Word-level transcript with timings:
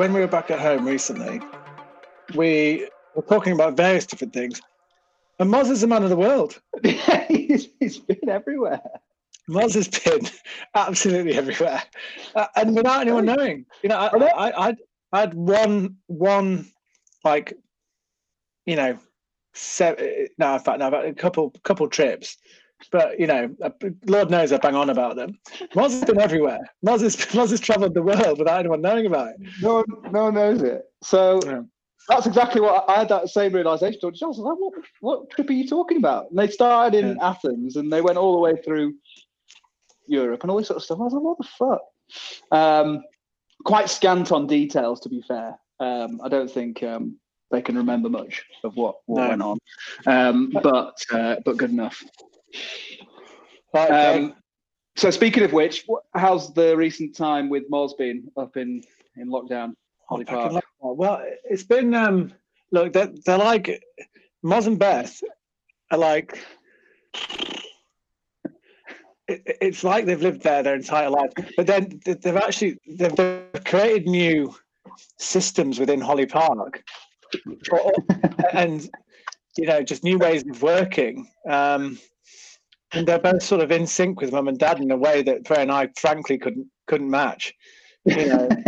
when 0.00 0.12
we 0.14 0.20
were 0.20 0.26
back 0.26 0.50
at 0.50 0.58
home 0.58 0.86
recently, 0.86 1.40
we 2.34 2.88
were 3.14 3.22
talking 3.22 3.52
about 3.52 3.76
various 3.76 4.06
different 4.06 4.32
things. 4.32 4.60
And 5.38 5.50
Moz 5.50 5.70
is 5.70 5.82
a 5.82 5.86
man 5.86 6.02
of 6.02 6.10
the 6.10 6.16
world. 6.16 6.60
he's 7.28 7.98
been 7.98 8.28
everywhere. 8.28 8.80
Moz 9.50 9.74
has 9.74 9.88
been 9.88 10.28
absolutely 10.74 11.34
everywhere, 11.34 11.82
uh, 12.34 12.46
and 12.56 12.76
without 12.76 13.02
anyone 13.02 13.26
knowing. 13.26 13.66
You 13.82 13.88
know, 13.90 13.96
I, 13.96 14.06
I, 14.16 14.68
I, 14.68 14.76
I 15.12 15.20
had 15.20 15.34
one, 15.34 15.96
one, 16.06 16.66
like, 17.24 17.52
you 18.66 18.76
know, 18.76 18.98
seven. 19.54 20.28
No, 20.38 20.54
in 20.54 20.60
fact, 20.60 20.78
no, 20.78 20.88
about 20.88 21.04
a 21.06 21.12
couple, 21.12 21.50
couple 21.64 21.88
trips. 21.88 22.36
But 22.90 23.20
you 23.20 23.26
know, 23.26 23.54
uh, 23.62 23.70
Lord 24.06 24.30
knows 24.30 24.52
I 24.52 24.56
bang 24.58 24.74
on 24.74 24.88
about 24.88 25.16
them. 25.16 25.38
Moz 25.74 25.90
has 25.90 26.04
been 26.04 26.20
everywhere. 26.20 26.60
Moz 26.86 27.00
has, 27.02 27.16
Moz 27.36 27.50
has 27.50 27.60
travelled 27.60 27.94
the 27.94 28.02
world 28.02 28.38
without 28.38 28.60
anyone 28.60 28.80
knowing 28.80 29.06
about 29.06 29.30
it. 29.30 29.36
No 29.60 29.74
one, 29.74 30.12
no 30.12 30.24
one 30.24 30.34
knows 30.34 30.62
it. 30.62 30.84
So 31.02 31.40
Yeah. 31.44 31.62
that's 32.08 32.26
exactly 32.26 32.60
what 32.62 32.88
I 32.88 33.00
had 33.00 33.08
that 33.10 33.28
same 33.28 33.52
realization. 33.52 34.00
I 34.02 34.06
was 34.06 34.38
like, 34.38 34.56
what, 34.58 34.72
what 35.00 35.30
trip 35.30 35.50
are 35.50 35.52
you 35.52 35.68
talking 35.68 35.98
about? 35.98 36.30
And 36.30 36.38
they 36.38 36.48
started 36.48 36.98
in 36.98 37.18
Athens 37.20 37.76
and 37.76 37.92
they 37.92 38.00
went 38.00 38.16
all 38.16 38.32
the 38.32 38.40
way 38.40 38.54
through 38.64 38.94
Europe 40.10 40.42
and 40.42 40.50
all 40.50 40.58
this 40.58 40.66
sort 40.68 40.76
of 40.78 40.82
stuff. 40.82 40.98
I 41.00 41.04
was 41.04 41.12
like, 41.12 41.22
what 41.22 41.38
the 41.38 41.44
fuck? 41.44 41.82
Um, 42.50 43.02
quite 43.64 43.88
scant 43.88 44.32
on 44.32 44.46
details, 44.46 45.00
to 45.00 45.08
be 45.08 45.22
fair. 45.22 45.58
Um, 45.78 46.20
I 46.22 46.28
don't 46.28 46.50
think 46.50 46.82
um, 46.82 47.16
they 47.50 47.62
can 47.62 47.76
remember 47.76 48.08
much 48.10 48.44
of 48.64 48.76
what, 48.76 48.96
what 49.06 49.22
No. 49.22 49.28
went 49.28 49.42
on, 49.42 49.58
um, 50.06 50.50
but 50.62 50.96
uh, 51.12 51.36
but 51.44 51.56
good 51.56 51.70
enough. 51.70 52.02
Like, 53.72 53.90
Um, 53.90 54.34
so 54.96 55.10
speaking 55.10 55.44
of 55.44 55.52
which, 55.52 55.84
wh- 55.88 56.04
how's 56.18 56.52
the 56.52 56.76
recent 56.76 57.14
time 57.16 57.48
with 57.48 57.70
Moz 57.70 57.96
been 57.96 58.28
up 58.36 58.56
in 58.56 58.82
in 59.16 59.28
lockdown? 59.28 59.74
Holly 60.08 60.24
Park. 60.24 60.52
lockdown. 60.52 60.62
Well, 60.96 61.22
it's 61.44 61.62
been 61.62 61.94
um 61.94 62.32
look 62.72 62.92
they're, 62.92 63.12
they're 63.24 63.38
like 63.38 63.82
Moz 64.44 64.66
and 64.66 64.78
Beth 64.78 65.22
are 65.92 65.98
like 65.98 66.38
it's 69.30 69.84
like 69.84 70.06
they've 70.06 70.20
lived 70.20 70.42
there 70.42 70.62
their 70.62 70.74
entire 70.74 71.10
life, 71.10 71.30
but 71.56 71.66
then 71.66 72.00
they've 72.04 72.36
actually 72.36 72.78
they've, 72.86 73.14
they've 73.14 73.64
created 73.64 74.06
new 74.06 74.54
systems 75.18 75.78
within 75.78 76.00
Holly 76.00 76.26
Park, 76.26 76.82
and 78.52 78.88
you 79.56 79.66
know 79.66 79.82
just 79.82 80.04
new 80.04 80.18
ways 80.18 80.44
of 80.48 80.62
working. 80.62 81.28
Um, 81.48 81.98
and 82.92 83.06
they're 83.06 83.20
both 83.20 83.42
sort 83.42 83.60
of 83.60 83.70
in 83.70 83.86
sync 83.86 84.20
with 84.20 84.32
mum 84.32 84.48
and 84.48 84.58
dad 84.58 84.80
in 84.80 84.90
a 84.90 84.96
way 84.96 85.22
that 85.22 85.46
Freya 85.46 85.60
and 85.60 85.72
I 85.72 85.88
frankly 85.96 86.38
couldn't 86.38 86.66
couldn't 86.86 87.10
match. 87.10 87.54
You 88.04 88.26
know, 88.26 88.48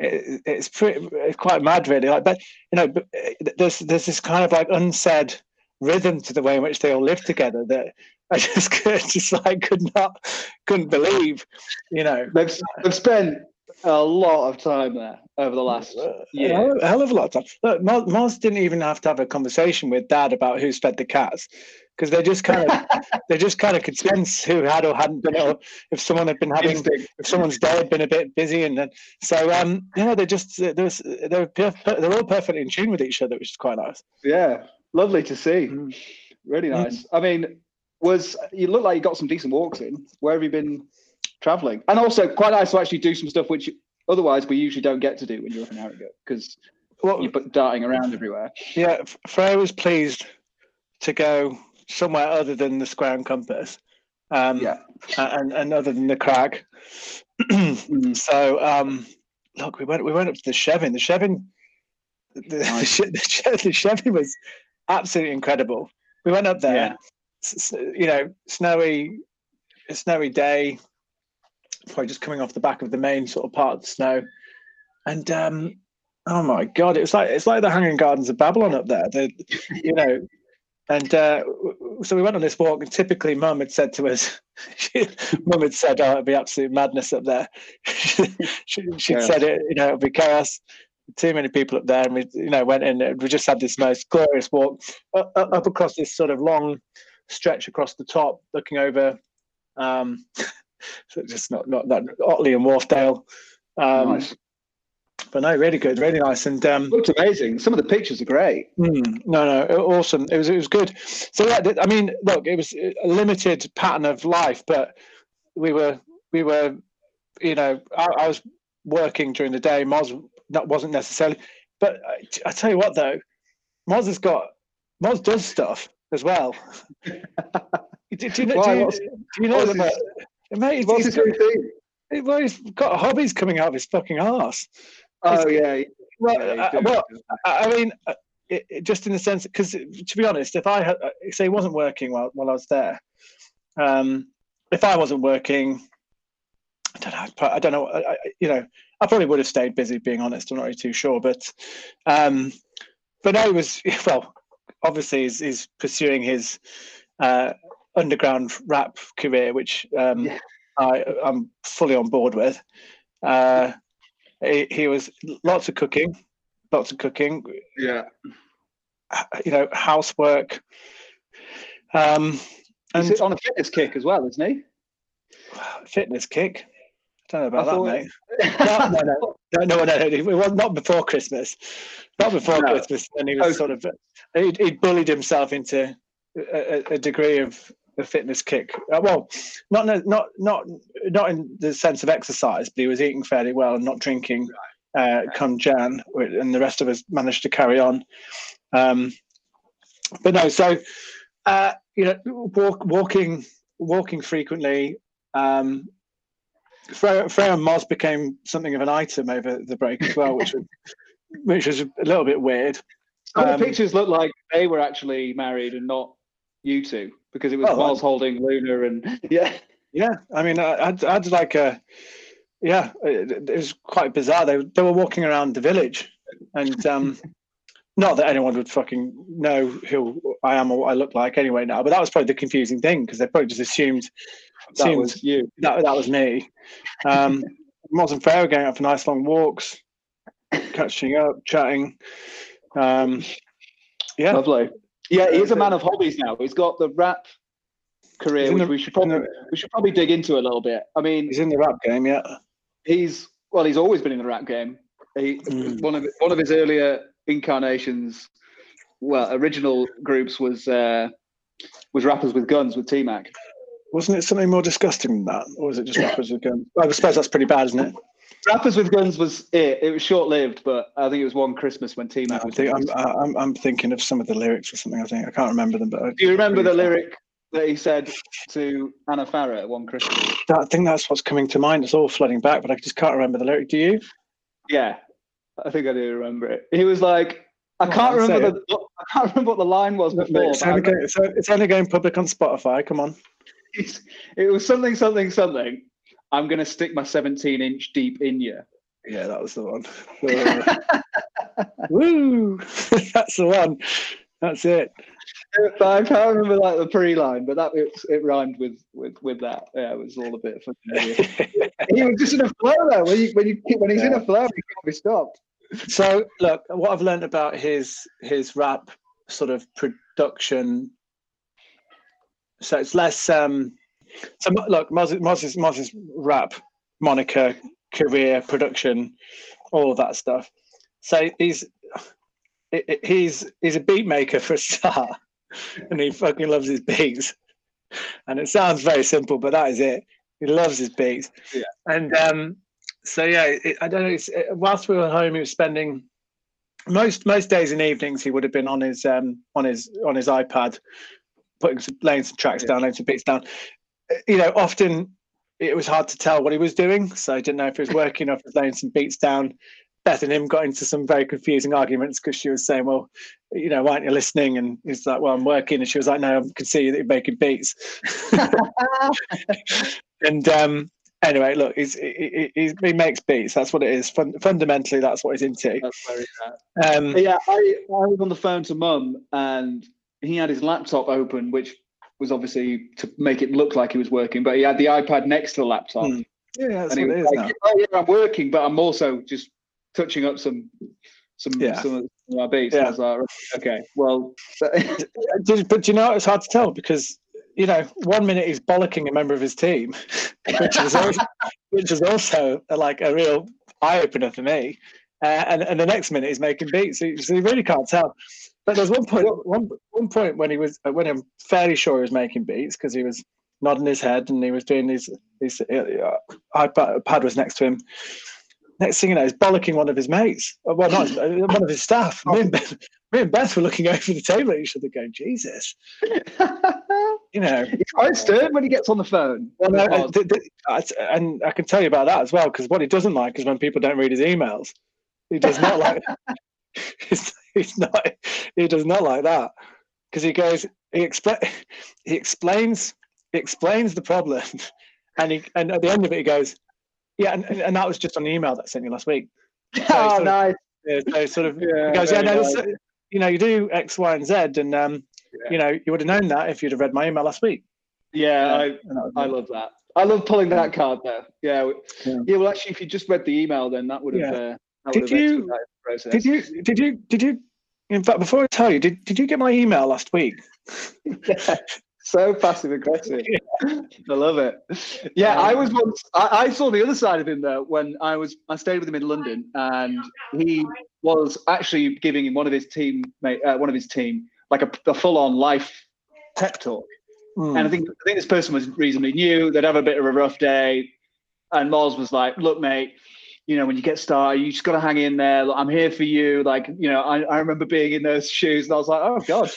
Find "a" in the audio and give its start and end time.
13.84-14.02, 15.96-16.24, 16.82-16.86, 17.10-17.14, 19.20-19.26, 28.02-28.08, 112.72-112.94, 173.32-173.36, 186.36-186.84, 186.90-186.98, 187.98-188.04, 211.80-211.88, 221.56-221.82, 245.50-245.56, 250.38-250.42, 310.34-310.38, 312.42-312.48, 314.14-314.24, 333.76-333.80, 334.54-334.58, 399.06-399.12, 403.02-403.14, 484.62-484.70, 484.86-484.94, 489.76-489.82, 490.04-490.12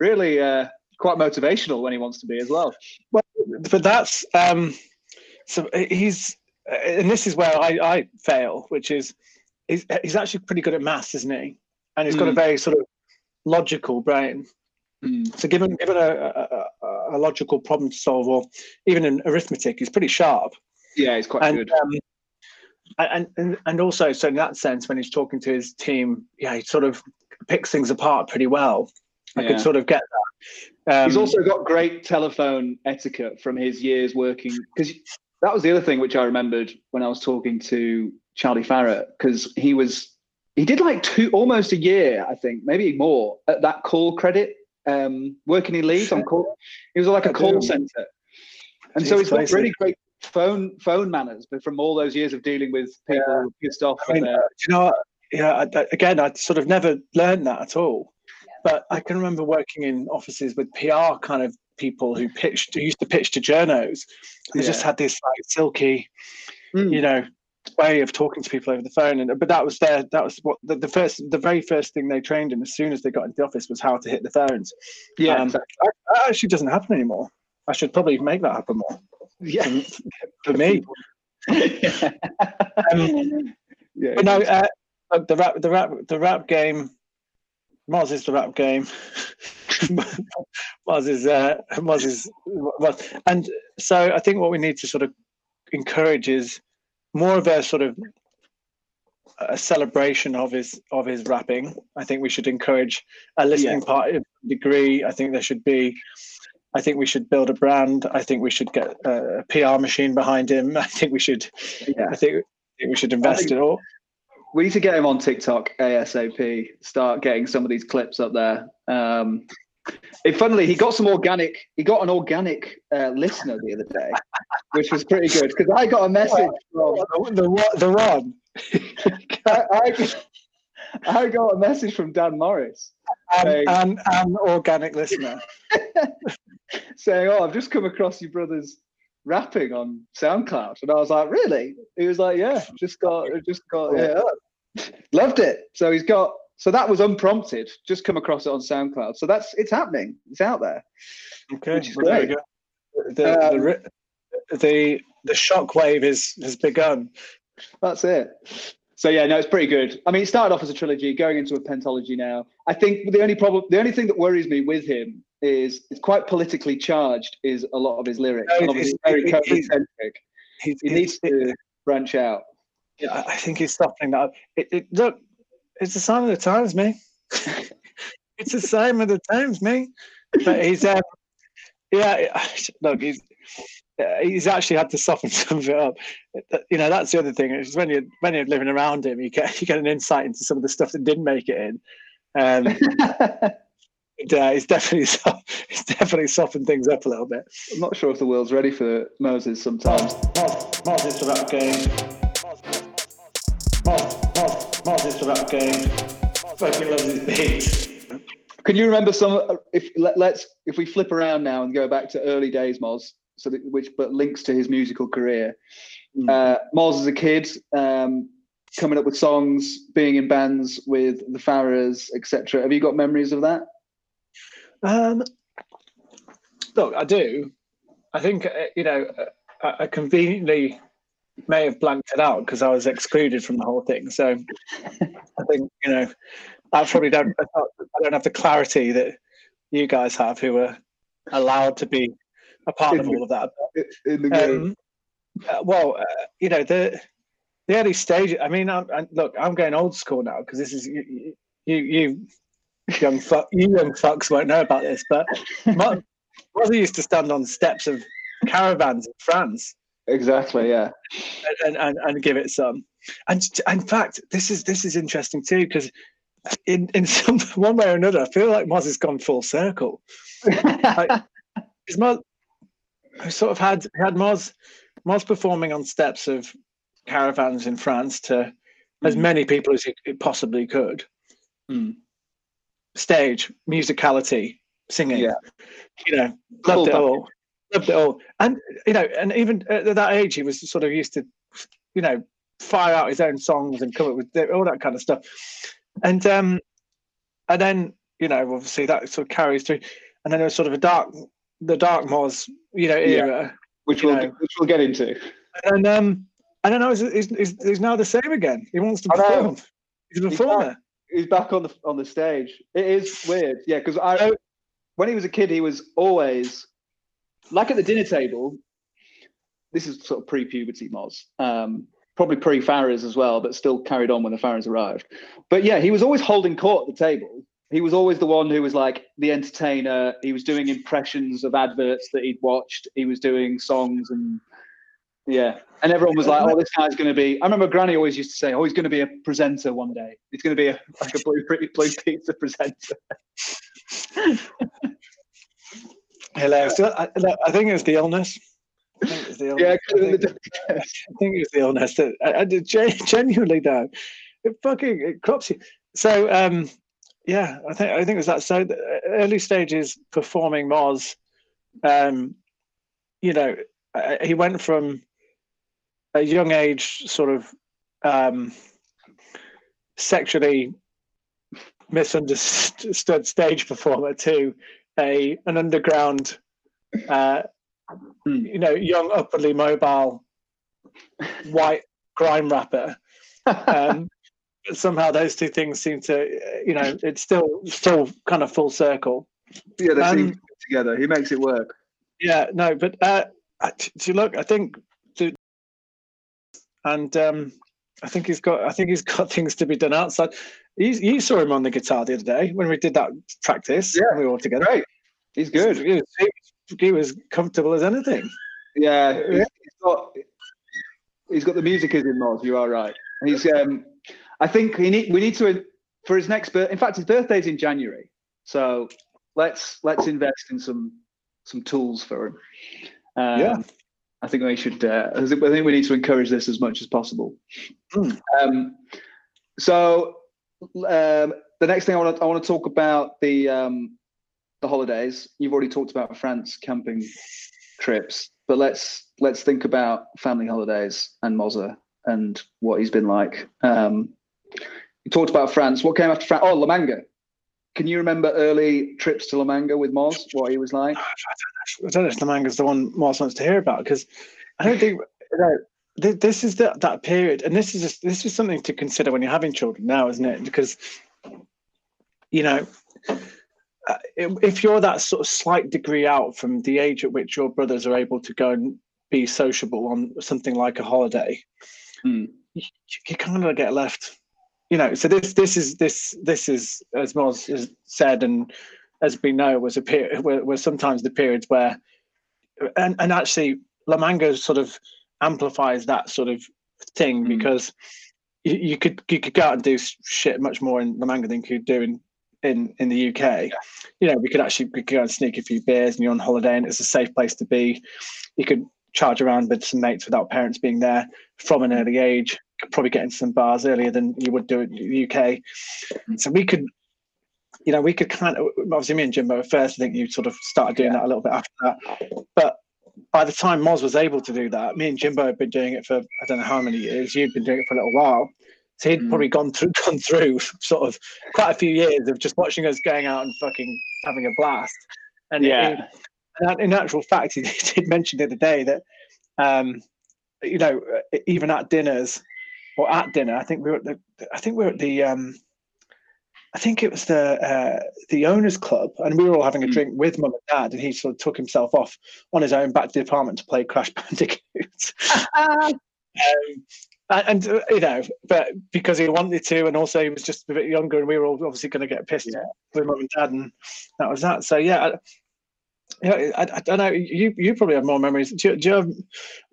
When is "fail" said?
8.22-8.66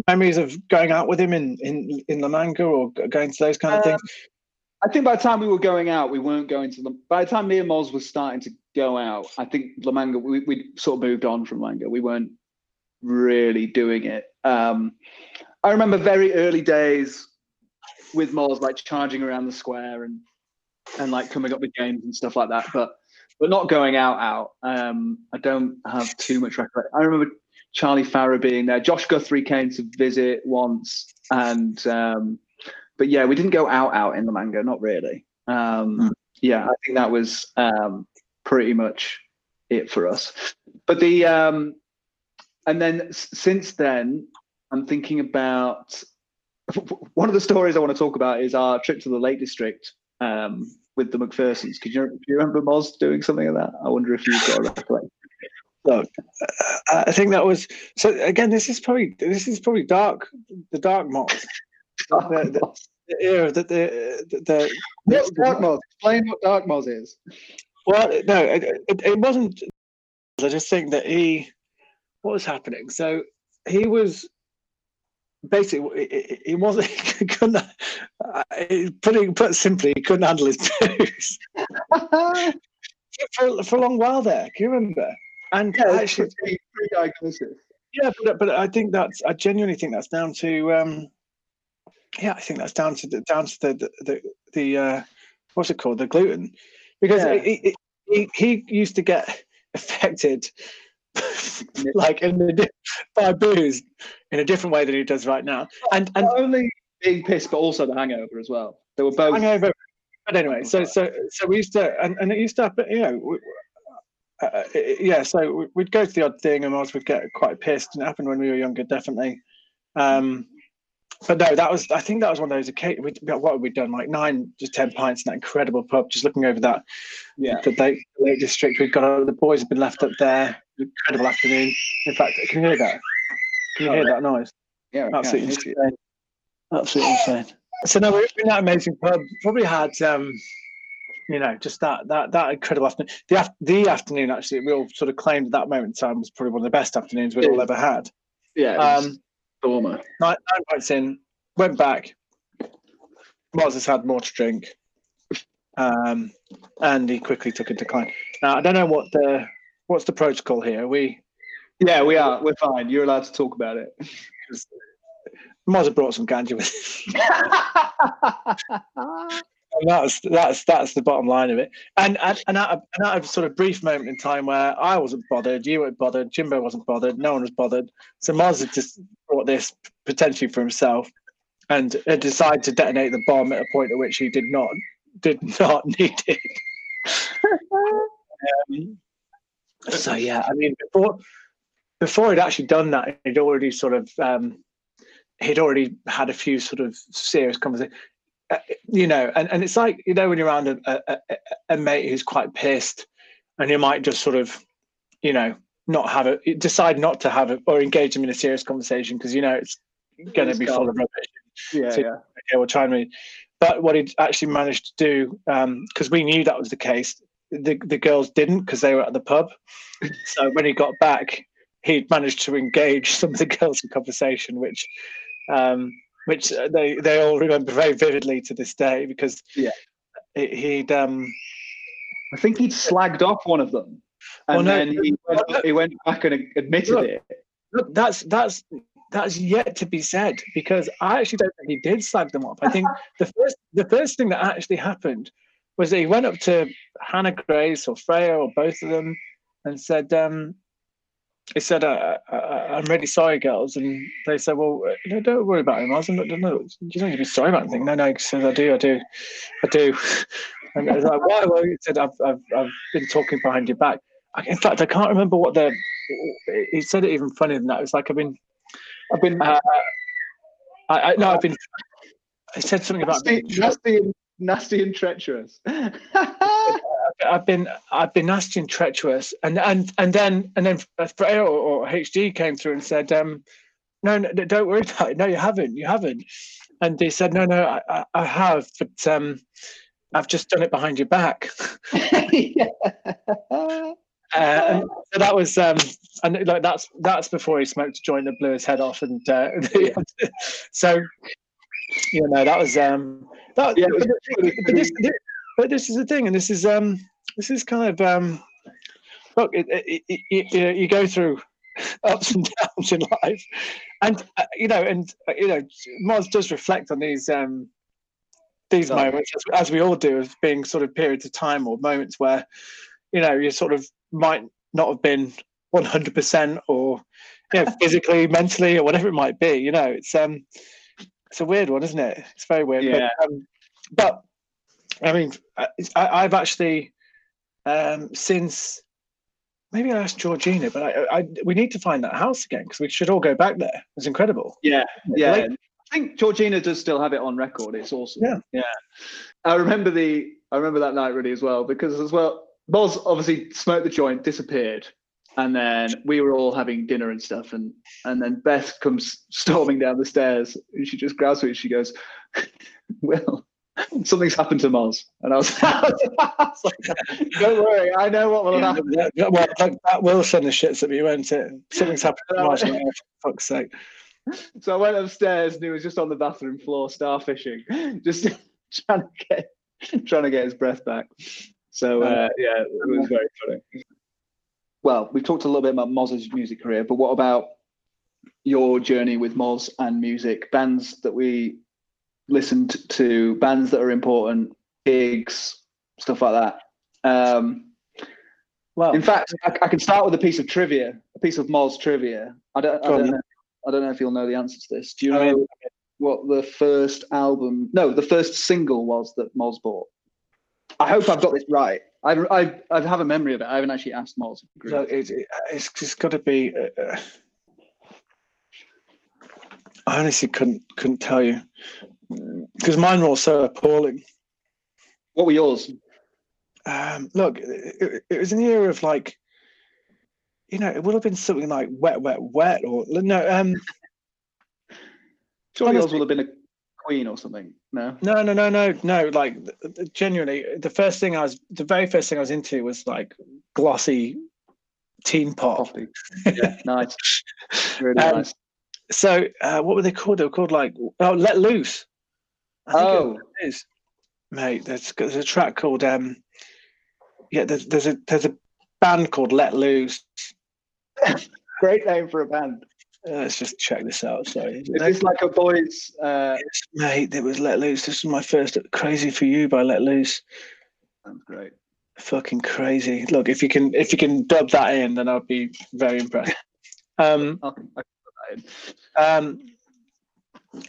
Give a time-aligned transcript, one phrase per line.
[0.08, 3.58] memories of going out with him in in in La Manga or going to those
[3.58, 4.02] kind of Uh, things?
[4.84, 6.82] I think by the time we were going out, we weren't going to.
[6.82, 9.92] La- By the time me and Moz was starting to go out, I think La
[9.92, 11.90] Manga we we sort of moved on from Manga.
[11.90, 12.32] We weren't
[13.02, 14.26] really doing it.
[14.44, 14.94] Um,
[15.64, 17.28] I remember very early days
[18.14, 20.20] with Moz, like charging around the square and
[21.00, 22.66] and like coming up with games and stuff like that.
[22.74, 22.96] But
[23.42, 24.20] but not going out.
[24.20, 24.52] Out.
[24.64, 26.92] Um, I don't have too much recollection.
[26.94, 27.36] I remember
[27.74, 28.80] Charlie Farrer being there.
[28.80, 32.40] Josh Guthrie came to visit once, and um,
[32.98, 34.64] but yeah, we didn't go out out in the manga.
[34.64, 35.26] Not really.
[35.48, 36.08] Um, Hmm.
[36.42, 38.08] Yeah, I think that was um,
[38.44, 39.20] pretty much
[39.70, 40.34] it for us.
[40.88, 41.76] But the um,
[42.66, 44.28] and then since then,
[44.72, 46.04] I'm thinking about
[47.14, 49.40] one of the stories I want to talk about is our trip to the Lake
[49.40, 51.80] District um, with the McPhersons.
[51.82, 53.74] Could you, do you remember Moz doing something like that?
[53.84, 55.12] I wonder if you've got a recollection.
[55.84, 56.08] Look,
[56.92, 58.10] uh, I think that was so.
[58.22, 60.28] Again, this is probably this is probably dark,
[60.72, 61.44] the dark Moz.
[62.10, 62.76] the, the,
[63.08, 65.80] the era that the the, the What's Dark Moz?
[65.96, 67.18] Explain what Dark Moz is.
[67.88, 69.60] Well, no, it, it wasn't.
[70.40, 71.50] I just think that he,
[72.22, 72.90] what was happening?
[72.90, 73.24] So
[73.68, 74.28] he was
[75.50, 76.86] basically he- he wasn't
[77.20, 78.44] he couldn't uh,
[79.02, 81.40] putting put simply he couldn't handle his booze
[83.34, 84.50] for, for a long while there.
[84.56, 85.14] Can you remember?
[85.54, 87.58] And yeah, actually, pre-diagnosis.
[87.94, 91.08] yeah, but but I think that's I genuinely think that's down to um,
[92.22, 94.22] yeah, I think that's down to the down to the the the,
[94.54, 95.02] the uh,
[95.56, 96.54] what's it called the gluten
[97.02, 97.36] because Yeah.
[97.40, 97.76] he,
[98.10, 100.50] he he used to get affected
[101.94, 102.70] like in the, di-
[103.16, 103.84] by booze
[104.32, 106.70] in a different way than he does right now, and and Not only
[107.02, 108.78] being pissed, but also the hangover as well.
[108.98, 109.34] They were both.
[109.34, 109.72] hangover.
[110.26, 113.00] But anyway, so so so we used to, and, and it used to happen, you
[113.00, 113.40] know, we,
[114.42, 114.64] uh,
[115.00, 115.24] yeah.
[115.24, 117.90] So we- we'd go to the odd thing, and Oz would get quite pissed.
[117.96, 119.42] And it happened when we were younger, definitely.
[119.96, 120.48] Um,
[121.28, 123.04] but no, that was I think that was one of those occasions.
[123.04, 123.92] We, what had we done?
[123.92, 126.10] Like nine, to ten pints in that incredible pub.
[126.10, 126.84] Just looking over that,
[127.38, 127.62] yeah.
[127.62, 128.80] the Lake, Lake District.
[128.80, 130.61] We'd got all the boys had been left up there.
[130.82, 131.74] Incredible afternoon.
[132.06, 133.00] In fact, can you hear that?
[133.78, 134.52] Can you hear that noise?
[134.92, 135.10] Yeah.
[135.14, 135.96] Absolutely insane.
[136.74, 137.46] Absolutely insane.
[137.86, 139.22] So no, we're in that amazing pub.
[139.42, 140.32] Probably had, um,
[141.30, 143.10] you know, just that that that incredible afternoon.
[143.30, 146.20] The af- the afternoon actually, we all sort of claimed at that moment in time
[146.20, 148.10] was probably one of the best afternoons we'd all ever had.
[148.56, 148.76] Yeah.
[148.76, 149.20] Um,
[149.60, 150.02] Stormer.
[150.20, 151.20] nine, nine pints in,
[151.58, 152.16] went back.
[153.54, 154.68] Moses had more to drink,
[155.78, 156.32] um,
[156.82, 158.12] and he quickly took a decline.
[158.42, 159.46] Now I don't know what the
[159.92, 160.88] what's the protocol here.
[160.88, 161.20] We
[161.80, 162.42] Yeah, we are.
[162.42, 162.90] We're fine.
[162.90, 163.94] You're allowed to talk about it.
[165.70, 166.74] Moz had brought some ganja with.
[169.74, 171.72] And that's that's that's the bottom line of it.
[171.98, 174.78] And and, and, at, a, and at a sort of brief moment in time where
[174.80, 177.90] I wasn't bothered, you weren't bothered, Jimbo wasn't bothered, no one was bothered.
[178.20, 179.00] So Moz had just
[179.30, 179.74] brought this
[180.06, 181.10] potentially for himself,
[181.70, 184.70] and had decided to detonate the bomb at a point at which he did not
[185.22, 186.40] did not need it.
[188.72, 188.98] Um,
[189.90, 191.18] so yeah, I mean before
[192.00, 194.64] before he'd actually done that, he'd already sort of um,
[195.40, 197.96] he'd already had a few sort of serious conversations
[198.52, 201.18] uh, you know, and, and it's like you know when you're around a, a,
[201.70, 203.08] a, mate who's quite pissed,
[203.58, 204.64] and you might just sort of,
[205.22, 205.56] you know,
[205.88, 209.18] not have it, decide not to have it or engage him in a serious conversation
[209.18, 209.80] because you know it's
[210.34, 210.76] going to be gone.
[210.76, 211.26] full of rubbish.
[211.74, 212.16] yeah, So- yeah.
[212.16, 213.10] Okay, we'll try and read.
[213.62, 215.40] But what he'd actually managed to do,
[215.88, 219.14] because we knew that was the case, the the girls didn't because they were at
[219.14, 219.48] the pub.
[220.26, 221.46] so when he got back,
[221.84, 224.88] he'd managed to engage some of the girls in conversation, which.
[225.52, 225.92] Um,
[226.28, 229.72] which they they all remember very vividly to this day because Yeah.
[230.36, 231.34] he- he'd um
[232.32, 234.04] I think he'd slagged off one of them,
[234.48, 237.06] and no, then he went, he went back and admitted Look.
[237.10, 237.24] it.
[237.74, 238.64] look, that's that's
[239.12, 242.60] that's yet to be said because I actually don't think he did slag them off.
[242.62, 242.88] I think
[243.20, 245.32] the first the first thing that actually happened
[245.82, 246.70] was that he went up to
[247.02, 249.18] Hannah Grace or Freya or both of them
[249.66, 250.54] and said, um,
[251.56, 255.82] he said, uh, "I'm really sorry, girls." And they said, "Well, no, don't worry about
[255.82, 255.92] him.
[255.92, 256.26] I wasn't.
[256.28, 258.54] No, no, you don't need to be sorry about anything." No, no, he said, "I
[258.54, 259.00] do, I do,
[259.64, 259.98] I do."
[260.74, 263.76] And I was like, "Why?" Well, he said, "I've, I've, I've been talking behind your
[263.76, 264.00] back."
[264.48, 265.76] In fact, I can't remember what the.
[266.72, 267.80] He said it even funnier than that.
[267.80, 268.38] It was like I've been,
[269.14, 269.42] I've been.
[269.42, 269.60] Uh,
[270.88, 271.58] I, I no, I've been.
[272.56, 273.26] I said something about.
[273.26, 275.60] Nasty, nasty, and, nasty and treacherous.
[275.66, 280.80] I've been I've been nasty and treacherous, and and and then and then
[281.18, 283.44] Freya or, or HD came through and said, um,
[284.04, 285.18] no, no, don't worry about it.
[285.18, 286.24] No, you haven't, you haven't.
[286.82, 289.40] And they said, no, no, I, I, have, but um,
[290.16, 291.50] I've just done it behind your back.
[294.34, 295.76] Uh, and so that was um,
[296.24, 299.28] and like that's that's before he smoked a joint that blew his head off, and
[299.28, 299.50] uh,
[300.72, 301.02] so
[302.12, 303.78] you know that was um, that.
[303.78, 305.12] Yeah, but, was but this, this-
[305.58, 306.98] but this is the thing, and this is um,
[307.38, 308.42] this is kind of um,
[309.38, 311.40] look, it, it, it, you- you go through
[312.04, 313.44] ups and downs in life,
[314.02, 315.62] and uh, you know, and uh, you know,
[316.06, 317.68] Moz does reflect on these um,
[318.70, 321.78] these moments as, as we all do, as being sort of periods of time or
[321.80, 322.46] moments where
[323.12, 324.42] you know, you sort of might
[324.74, 325.34] not have been
[325.76, 327.02] 100% or
[327.54, 329.58] you know, physically, mentally, or whatever it might be.
[329.58, 330.46] You know, it's um,
[331.32, 332.24] it's a weird one, isn't it?
[332.36, 332.84] It's very weird.
[332.84, 333.10] Yeah.
[333.18, 333.48] But, um,
[333.92, 334.24] but
[335.02, 336.94] I mean, I, I've actually
[337.66, 338.82] um, since
[339.72, 342.80] maybe I asked Georgina, but I, I we need to find that house again because
[342.80, 343.84] we should all go back there.
[343.98, 344.58] It's incredible.
[344.62, 344.84] Yeah,
[345.16, 345.32] yeah.
[345.32, 345.52] Like-
[345.92, 347.76] I think Georgina does still have it on record.
[347.76, 348.24] It's awesome.
[348.24, 348.40] Yeah.
[348.54, 348.62] yeah.
[349.44, 353.52] I remember the I remember that night really as well because as well, Moz obviously
[353.52, 354.88] smoked the joint, disappeared,
[355.38, 357.74] and then we were all having dinner and stuff, and
[358.06, 361.70] and then Beth comes storming down the stairs, and she just grabs me and she
[361.70, 361.94] goes,
[363.02, 363.46] "Will."
[364.04, 365.82] Something's happened to Moz, and I was, I
[366.38, 370.04] was like, "Don't worry, I know what will Yeah, happen." that- that- well, that, that
[370.04, 371.52] will send the shits at me, won't it?
[371.72, 372.20] Something's happened.
[372.30, 372.74] to Marshall,
[373.22, 373.72] for fuck's sake.
[374.60, 378.28] So I went upstairs and he was just on the bathroom floor starfishing, just
[378.88, 381.08] trying to get trying to get his breath back.
[381.72, 383.84] So uh, yeah, it was very funny.
[384.84, 387.46] Well, we've talked a little bit about Moz's music career, but what about
[388.44, 390.52] your journey with Moz and music?
[390.52, 391.58] Bands that we
[392.28, 395.58] listened to, bands that are important, gigs,
[396.00, 396.34] stuff like
[397.04, 397.08] that.
[397.10, 397.72] Um,
[398.76, 401.48] Well, in fact, I, I can start with a piece of trivia, a piece of
[401.48, 402.34] Moz trivia.
[402.56, 403.22] I don't, I don't know.
[403.68, 404.94] I don't know if you'll know the answer to this.
[404.96, 405.48] Do you I know mean-
[406.00, 407.70] what the first album?
[407.74, 409.88] No, the first single was that Moz bought.
[410.82, 411.82] I hope I've got this right.
[412.04, 413.46] I I I have a memory of it.
[413.46, 414.44] I haven't actually asked Moz.
[414.64, 416.54] look, it, it, it's just got to be.
[416.56, 417.00] Uh, uh,
[419.88, 421.42] I honestly couldn't couldn't tell you
[422.56, 424.04] because mine were all so appalling.
[425.14, 425.72] What were yours?
[426.66, 429.18] Um, look, it, it- was the era of like,
[430.50, 433.56] you know, it would have been something like wet, wet, wet, or no, um,
[435.56, 436.28] Surely yours will have been a
[436.84, 437.54] Queen or something.
[437.74, 437.98] No.
[438.02, 439.10] no, no, no, no, no.
[439.10, 439.38] Like,
[439.94, 443.16] genuinely, the first thing I was, the very first thing I was into was like
[443.56, 444.18] glossy
[445.06, 445.58] teen pop.
[445.58, 445.88] Poppy.
[446.26, 446.96] Yeah, nice.
[447.80, 448.34] Really Um, nice.
[448.92, 450.18] So, uh, what were they called?
[450.18, 451.86] They were called like, oh, Let Loose.
[452.68, 453.66] I think Oh, is,
[454.32, 454.66] mate.
[454.66, 456.18] There's, there's a track called, um,
[457.32, 458.36] yeah, there's, there's a there's a
[458.82, 460.04] band called Let Loose.
[461.60, 462.66] great name for a band.
[463.08, 464.28] Uh, let's just check this out.
[464.28, 465.92] Sorry, Is this like a boys?
[466.02, 467.86] Uh, Yes, mate, it was Let Loose.
[467.86, 470.22] This was my first Crazy for You by Let Loose.
[471.06, 471.54] sounds great.
[471.98, 473.06] Fucking crazy.
[473.08, 476.36] Look, if you can if you can dub that in, then I'll be very impressed.
[477.00, 478.46] Um, I can, I can put
[478.96, 479.04] that in.
[479.24, 479.46] um,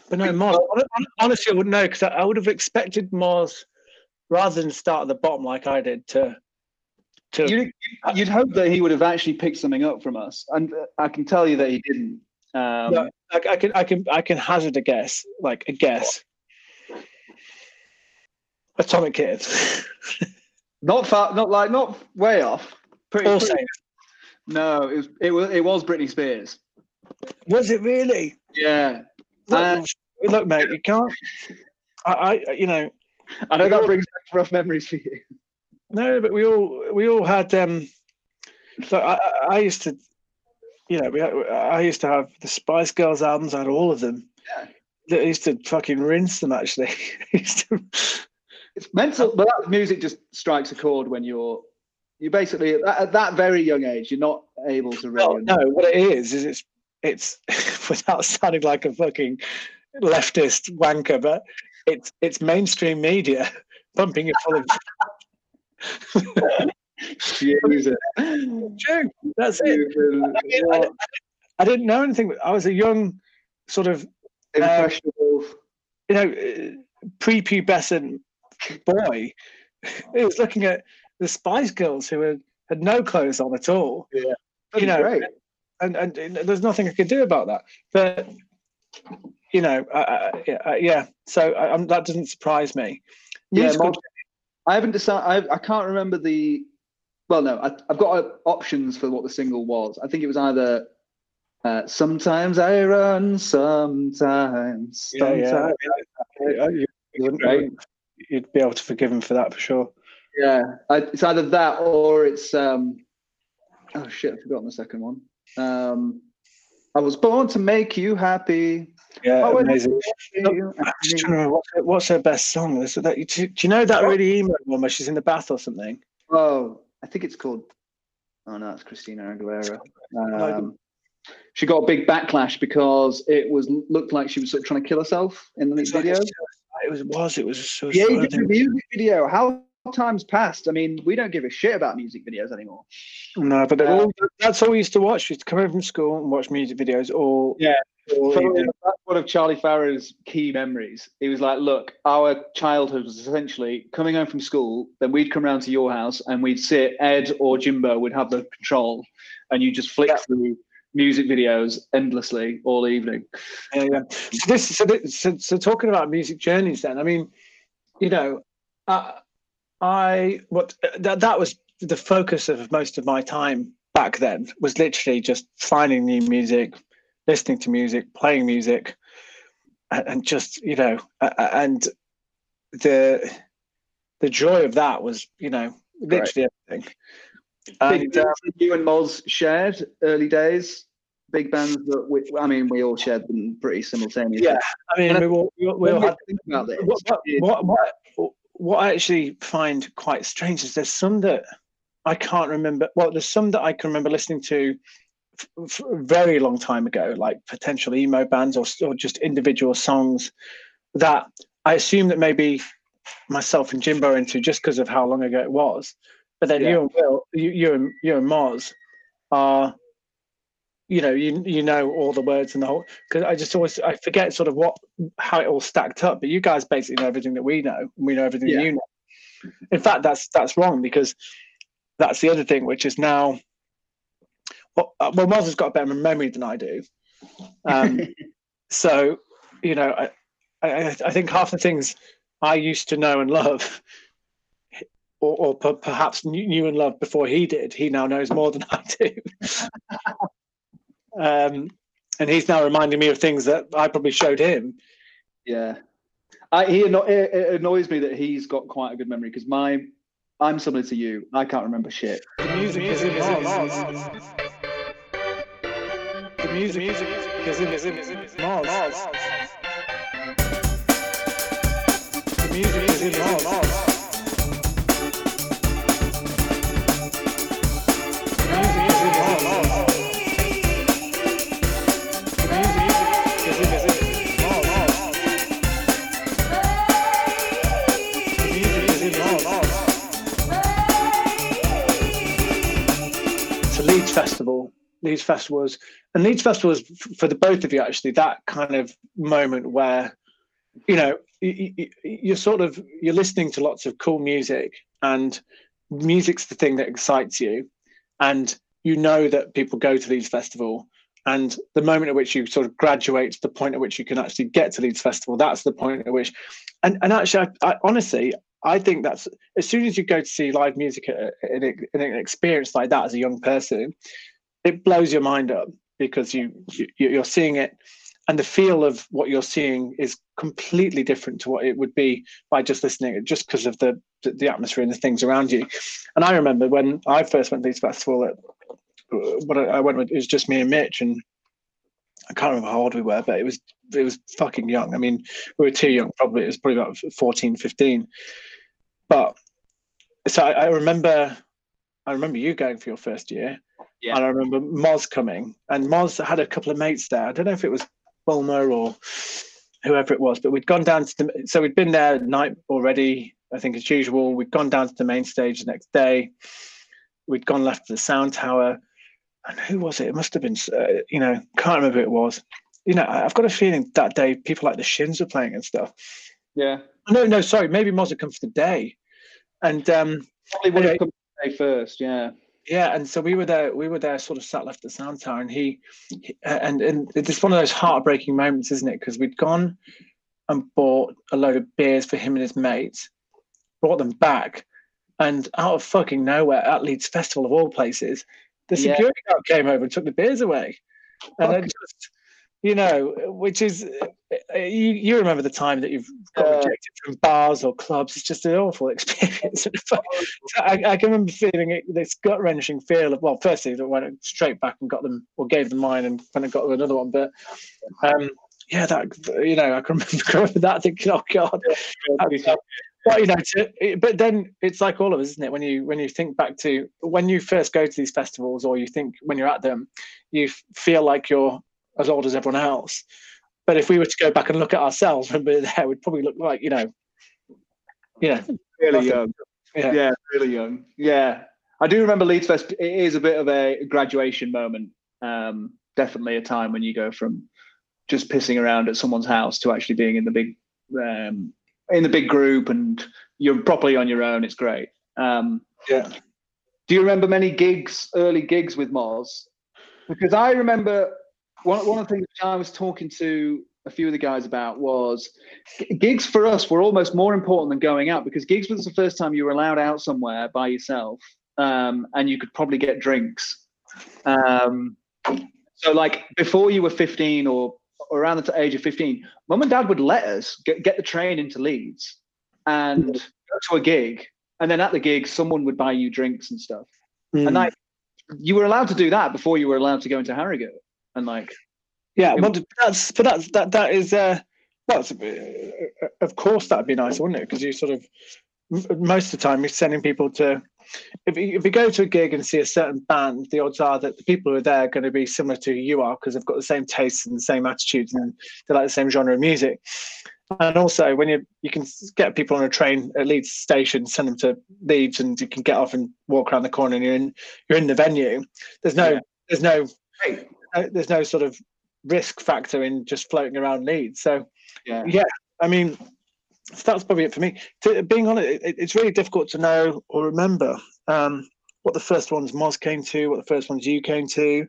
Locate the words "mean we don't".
140.73-141.33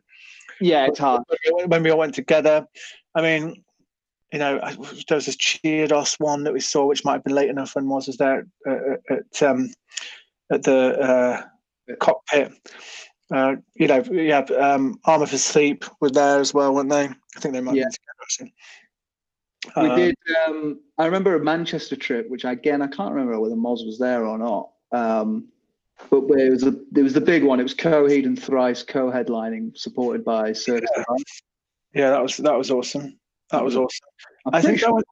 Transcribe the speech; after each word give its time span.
yeah, 0.59 0.85
it's 0.85 0.99
hard. 0.99 1.23
when 1.65 1.83
we 1.83 1.91
all 1.91 1.99
went 1.99 2.15
together. 2.15 2.65
I 3.15 3.21
mean, 3.21 3.63
you 4.31 4.39
know, 4.39 4.59
there 5.07 5.15
was 5.15 5.25
this 5.25 5.37
Chiodos 5.37 6.19
one 6.19 6.43
that 6.43 6.53
we 6.53 6.59
saw, 6.59 6.85
which 6.85 7.05
might 7.05 7.13
have 7.13 7.23
been 7.23 7.35
late 7.35 7.49
enough 7.49 7.75
when 7.75 7.85
Moz 7.85 8.07
was 8.07 8.17
there 8.17 8.47
uh, 8.67 8.95
at 9.09 9.43
um, 9.43 9.71
at 10.51 10.63
the 10.63 10.99
uh, 10.99 11.95
cockpit. 11.99 12.51
Uh, 13.31 13.55
you 13.75 13.87
know, 13.87 14.03
yeah, 14.11 14.39
um, 14.59 14.99
Armor 15.05 15.25
for 15.25 15.37
Sleep 15.37 15.85
were 15.99 16.09
there 16.09 16.39
as 16.39 16.53
well, 16.53 16.73
weren't 16.75 16.89
they? 16.89 17.05
I 17.05 17.39
think 17.39 17.53
they 17.53 17.61
might 17.61 17.75
Yeah. 17.75 17.85
been 17.85 17.91
together 17.91 18.21
actually. 18.21 18.53
We 19.77 19.89
Um, 19.89 19.97
did. 19.97 20.15
Um, 20.45 20.79
I 20.97 21.05
remember 21.05 21.35
a 21.35 21.43
Manchester 21.43 21.95
trip, 21.95 22.29
which 22.29 22.43
again 22.43 22.81
I 22.81 22.87
can't 22.87 23.13
remember 23.13 23.39
whether 23.39 23.55
Moz 23.55 23.85
was 23.85 23.97
there 23.97 24.25
or 24.25 24.37
not. 24.37 24.69
Um, 24.91 25.47
but 26.09 26.23
it 26.31 26.51
was 26.51 26.63
a, 26.63 26.75
it 26.95 27.01
was 27.01 27.13
the 27.13 27.21
big 27.21 27.43
one. 27.43 27.59
It 27.59 27.63
was 27.63 27.73
Coheed 27.75 28.25
and 28.25 28.41
Thrice 28.41 28.83
co-headlining, 28.83 29.77
supported 29.77 30.25
by 30.25 30.51
Circus. 30.51 30.89
Yeah. 30.97 31.03
Yeah, 31.95 32.09
that 32.09 32.21
was 32.21 32.37
that 32.37 32.57
was 32.57 32.71
awesome. 32.71 33.17
That 33.51 33.63
was 33.63 33.75
awesome. 33.77 34.07
I'm 34.47 34.55
I 34.55 34.61
think 34.61 34.79
sure- 34.79 34.93
was, 34.93 35.03